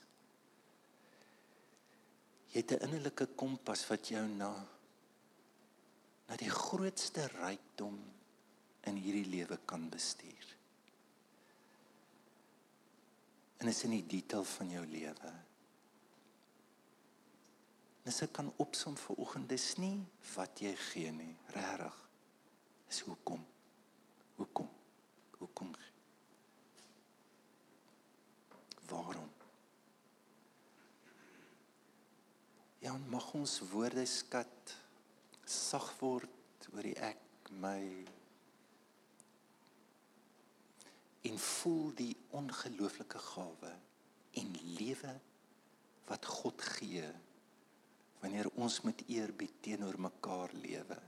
Jy 2.54 2.60
het 2.62 2.70
'n 2.72 2.84
innerlike 2.86 3.26
kompas 3.34 3.86
wat 3.88 4.08
jou 4.08 4.26
na 4.28 4.52
na 6.28 6.36
die 6.36 6.50
grootste 6.50 7.26
rykdom 7.26 7.98
in 8.88 8.96
hierdie 8.96 9.26
lewe 9.26 9.58
kan 9.64 9.88
bestuur. 9.90 10.56
En 13.56 13.68
is 13.68 13.82
in 13.84 13.90
die 13.90 14.06
detail 14.06 14.44
van 14.44 14.70
jou 14.70 14.86
lewe. 14.86 15.32
Dis 18.04 18.22
ek 18.22 18.32
kan 18.32 18.52
opsom 18.56 18.96
vir 18.96 19.16
oggend 19.16 19.48
dis 19.48 19.76
nie 19.76 20.06
wat 20.34 20.60
jy 20.60 20.76
gee 20.76 21.12
nie, 21.12 21.36
regtig. 21.46 22.08
Dis 22.88 23.00
hoekom. 23.00 23.44
Hoekom? 24.36 24.68
Hoekom? 25.38 25.72
Waarom? 25.72 25.93
Ja, 32.84 32.92
mag 33.08 33.30
ons 33.32 33.62
woordeskat 33.70 34.72
sag 35.48 35.86
word 36.02 36.66
oor 36.74 36.84
die 36.84 36.98
ek 37.00 37.48
my 37.62 37.80
en 41.30 41.40
voel 41.46 41.94
die 41.96 42.10
ongelooflike 42.36 43.22
gawe 43.30 43.72
en 44.42 44.52
lewe 44.76 45.14
wat 46.10 46.28
God 46.28 46.68
gee 46.76 47.08
wanneer 48.20 48.52
ons 48.52 48.82
met 48.84 49.00
eerbied 49.08 49.56
teenoor 49.64 49.96
mekaar 50.10 50.52
lewe. 50.60 51.00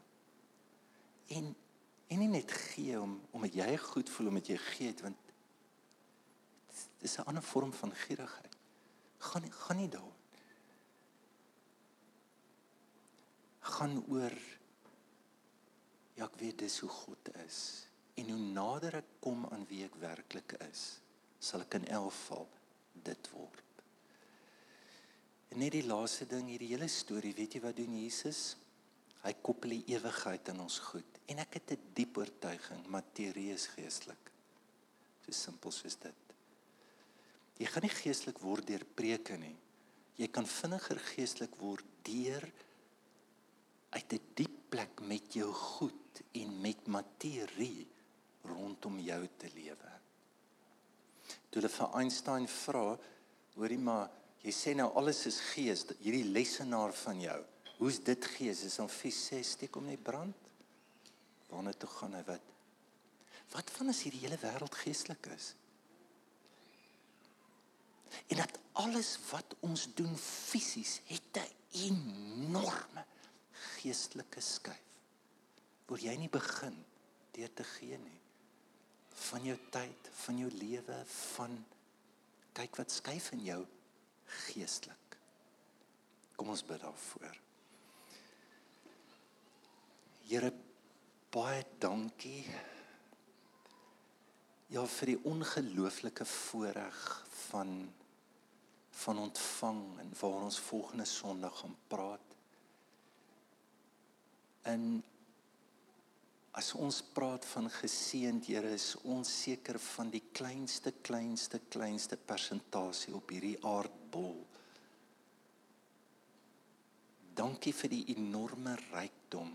En 1.36 1.52
en 2.06 2.22
nie 2.22 2.32
net 2.38 2.56
gee 2.70 2.96
om 2.96 3.18
omdat 3.36 3.60
jy 3.60 3.72
goed 3.84 4.16
voel 4.16 4.32
omdat 4.32 4.54
jy 4.54 4.62
gee 4.72 4.94
het 4.94 5.04
want 5.04 5.32
dis 7.04 7.20
'n 7.20 7.28
ander 7.28 7.44
vorm 7.52 7.72
van 7.72 7.92
gierigheid. 7.92 8.62
Gaan 9.18 9.52
gaan 9.52 9.84
nie 9.84 9.92
daar 9.92 10.15
gaan 13.66 13.98
oor 14.12 14.34
ja, 16.16 16.24
ek 16.24 16.38
weet 16.40 16.62
dis 16.64 16.78
hoe 16.84 16.90
God 16.92 17.30
is 17.44 17.60
en 18.16 18.30
hoe 18.32 18.40
nader 18.56 19.00
ek 19.02 19.16
kom 19.20 19.44
aan 19.52 19.66
wie 19.68 19.82
ek 19.84 19.96
werklik 20.00 20.56
is, 20.70 21.02
sal 21.38 21.66
ek 21.66 21.76
in 21.80 21.88
elk 21.92 22.14
geval 22.14 22.46
dit 23.04 23.28
word. 23.34 23.82
En 25.52 25.60
net 25.60 25.74
die 25.76 25.84
laaste 25.84 26.24
ding 26.30 26.48
hierdie 26.48 26.72
hele 26.72 26.88
storie, 26.90 27.34
weet 27.36 27.58
jy 27.58 27.62
wat 27.66 27.76
doen 27.76 27.98
Jesus? 28.00 28.56
Hy 29.26 29.34
koppel 29.44 29.74
die 29.76 29.96
ewigheid 29.96 30.48
aan 30.52 30.62
ons 30.64 30.78
goed 30.88 31.20
en 31.28 31.42
ek 31.42 31.58
het 31.58 31.72
'n 31.74 31.92
diep 31.94 32.18
oortuiging 32.18 32.86
materie 32.86 33.52
is 33.52 33.66
geestelik. 33.66 34.30
So 35.24 35.32
simpel 35.32 35.72
soos 35.72 35.96
dit. 35.96 36.22
Jy 37.58 37.66
gaan 37.66 37.82
nie 37.82 37.90
geestelik 37.90 38.38
word 38.38 38.66
deur 38.66 38.84
preke 38.84 39.36
nie. 39.36 39.56
Jy 40.16 40.28
kan 40.28 40.46
vinniger 40.46 40.98
geestelik 40.98 41.56
word 41.56 41.84
deur 42.04 42.44
uit 43.96 44.12
'n 44.12 44.16
die 44.16 44.22
diep 44.34 44.56
plek 44.68 45.00
met 45.00 45.32
jou 45.32 45.52
goed 45.52 46.20
en 46.32 46.60
met 46.60 46.86
materie 46.86 47.88
rondom 48.44 48.98
jou 49.00 49.28
te 49.36 49.48
lewe. 49.54 49.92
Toe 51.48 51.60
hulle 51.60 51.72
vir 51.72 51.94
Einstein 52.00 52.48
vra, 52.48 52.98
hoorie 53.54 53.78
maar, 53.78 54.10
jy 54.42 54.52
sê 54.52 54.74
nou 54.76 54.90
alles 54.94 55.26
is 55.26 55.40
gees, 55.52 55.86
hierdie 55.98 56.28
lesenaar 56.28 56.92
van 56.92 57.20
jou. 57.20 57.38
Hoe's 57.78 57.98
dit 58.04 58.24
gees? 58.36 58.62
Is 58.62 58.76
hom 58.76 58.88
fis 58.88 59.16
sê 59.30 59.42
steek 59.42 59.74
hom 59.74 59.86
net 59.86 60.02
brand? 60.02 60.36
Waarna 61.48 61.72
toe 61.72 61.88
gaan 61.88 62.14
hy 62.14 62.22
wat? 62.28 62.52
Wat 63.52 63.70
van 63.70 63.88
as 63.88 64.02
hierdie 64.02 64.20
hele 64.20 64.38
wêreld 64.42 64.74
geestelik 64.74 65.26
is? 65.26 65.54
En 68.28 68.36
dat 68.36 68.58
alles 68.72 69.18
wat 69.30 69.56
ons 69.60 69.88
doen 69.94 70.16
fisies 70.16 71.00
het 71.08 71.36
'n 71.42 71.50
enorme 71.88 73.04
geestelike 73.76 74.42
skuif. 74.42 74.82
Wil 75.86 76.02
jy 76.02 76.16
nie 76.18 76.30
begin 76.32 76.74
deur 77.36 77.52
te 77.54 77.64
gee 77.76 77.98
nie 78.02 78.20
van 79.16 79.44
jou 79.48 79.56
tyd, 79.72 80.08
van 80.26 80.38
jou 80.42 80.50
lewe, 80.52 80.96
van 81.36 81.54
kyk 82.56 82.78
wat 82.80 82.92
skuif 82.92 83.30
in 83.36 83.44
jou 83.46 83.60
geestelik. 84.50 85.16
Kom 86.36 86.52
ons 86.52 86.64
bid 86.66 86.82
daarvoor. 86.82 87.38
Here 90.26 90.50
baie 91.32 91.62
dankie. 91.80 92.44
Ja 94.72 94.82
vir 94.90 95.14
die 95.14 95.20
ongelooflike 95.30 96.26
voorreg 96.28 97.04
van 97.46 97.78
van 98.96 99.18
ontvang 99.20 99.80
en 100.00 100.12
waar 100.20 100.46
ons 100.46 100.58
volgende 100.70 101.04
Sondag 101.04 101.58
gaan 101.60 101.74
praat 101.88 102.25
in 104.72 105.02
as 106.56 106.72
ons 106.80 107.02
praat 107.12 107.44
van 107.52 107.68
geseënd 107.68 108.48
Here 108.48 108.70
is 108.72 108.94
ons 109.04 109.28
seker 109.42 109.76
van 109.92 110.10
die 110.12 110.22
kleinste 110.32 110.94
kleinste 111.04 111.60
kleinste 111.72 112.16
persentasie 112.16 113.12
op 113.16 113.30
hierdie 113.34 113.58
aardbol. 113.60 114.38
Dankie 117.36 117.74
vir 117.76 117.92
die 117.92 118.04
enorme 118.16 118.72
rykdom 118.88 119.52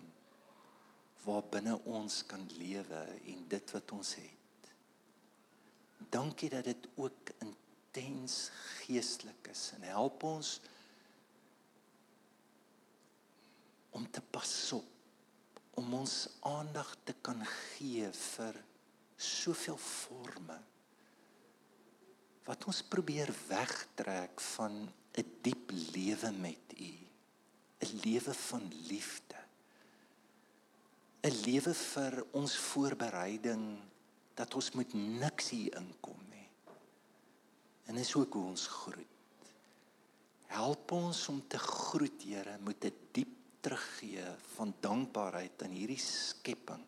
waarbinne 1.25 1.75
ons 1.89 2.21
kan 2.29 2.45
lewe 2.57 3.01
en 3.33 3.41
dit 3.49 3.73
wat 3.75 3.91
ons 3.97 4.13
het. 4.17 4.69
Dankie 6.13 6.49
dat 6.53 6.69
dit 6.69 6.87
ook 7.01 7.33
intens 7.41 8.37
geestelik 8.81 9.51
is 9.53 9.67
en 9.77 9.89
help 9.89 10.23
ons 10.29 10.55
om 13.97 14.05
te 14.09 14.21
pas 14.21 14.55
op 14.77 15.00
om 15.81 15.93
ons 15.97 16.15
aandag 16.45 16.93
te 17.03 17.15
kan 17.25 17.41
gee 17.49 18.09
vir 18.13 18.57
soveel 19.17 19.79
forme 19.81 20.57
wat 22.45 22.65
ons 22.69 22.81
probeer 22.93 23.29
wegtrek 23.47 24.41
van 24.55 24.75
'n 25.21 25.27
diep 25.45 25.71
lewe 25.95 26.31
met 26.31 26.73
U, 26.77 26.93
'n 27.85 27.99
lewe 28.05 28.33
van 28.33 28.63
liefde. 28.89 29.39
'n 31.23 31.35
Lewe 31.45 31.73
vir 31.73 32.25
ons 32.31 32.55
voorbereiding 32.57 33.79
dat 34.33 34.55
ons 34.55 34.71
met 34.71 34.93
niks 34.93 35.49
hier 35.49 35.75
inkom 35.75 36.21
nie. 36.29 36.49
En 37.85 37.95
dis 37.95 38.15
ook 38.15 38.33
hoe 38.33 38.45
ons 38.45 38.67
groet. 38.67 39.07
Help 40.45 40.91
ons 40.91 41.27
om 41.27 41.47
te 41.47 41.59
groet, 41.59 42.23
Here, 42.23 42.57
met 42.57 42.85
'n 42.85 42.97
diep 43.11 43.40
teruggee 43.61 44.25
van 44.55 44.73
dankbaarheid 44.79 45.63
aan 45.63 45.75
hierdie 45.77 46.01
skepping 46.01 46.83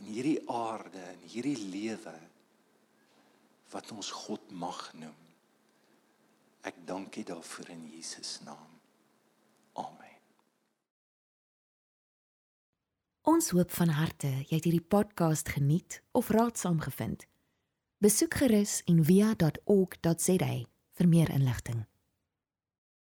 en 0.00 0.10
hierdie 0.10 0.40
aarde 0.50 1.02
en 1.12 1.24
hierdie 1.30 1.58
lewe 1.70 2.14
wat 3.70 3.90
ons 3.94 4.10
God 4.24 4.50
mag 4.50 4.80
noem. 4.98 5.18
Ek 6.66 6.76
dank 6.86 7.16
U 7.16 7.22
daarvoor 7.24 7.70
in 7.72 7.84
Jesus 7.94 8.40
naam. 8.44 8.78
Amen. 9.78 10.18
Ons 13.30 13.52
hoop 13.54 13.70
van 13.76 13.94
harte 13.94 14.32
jy 14.48 14.56
het 14.56 14.66
hierdie 14.66 14.88
podcast 14.96 15.52
geniet 15.54 16.00
of 16.16 16.32
raadsaam 16.34 16.80
gevind. 16.82 17.28
Besoek 18.00 18.34
gerus 18.42 18.80
en 18.88 19.04
via.ok.za 19.04 20.52
vir 20.98 21.08
meer 21.08 21.30
inligting. 21.30 21.84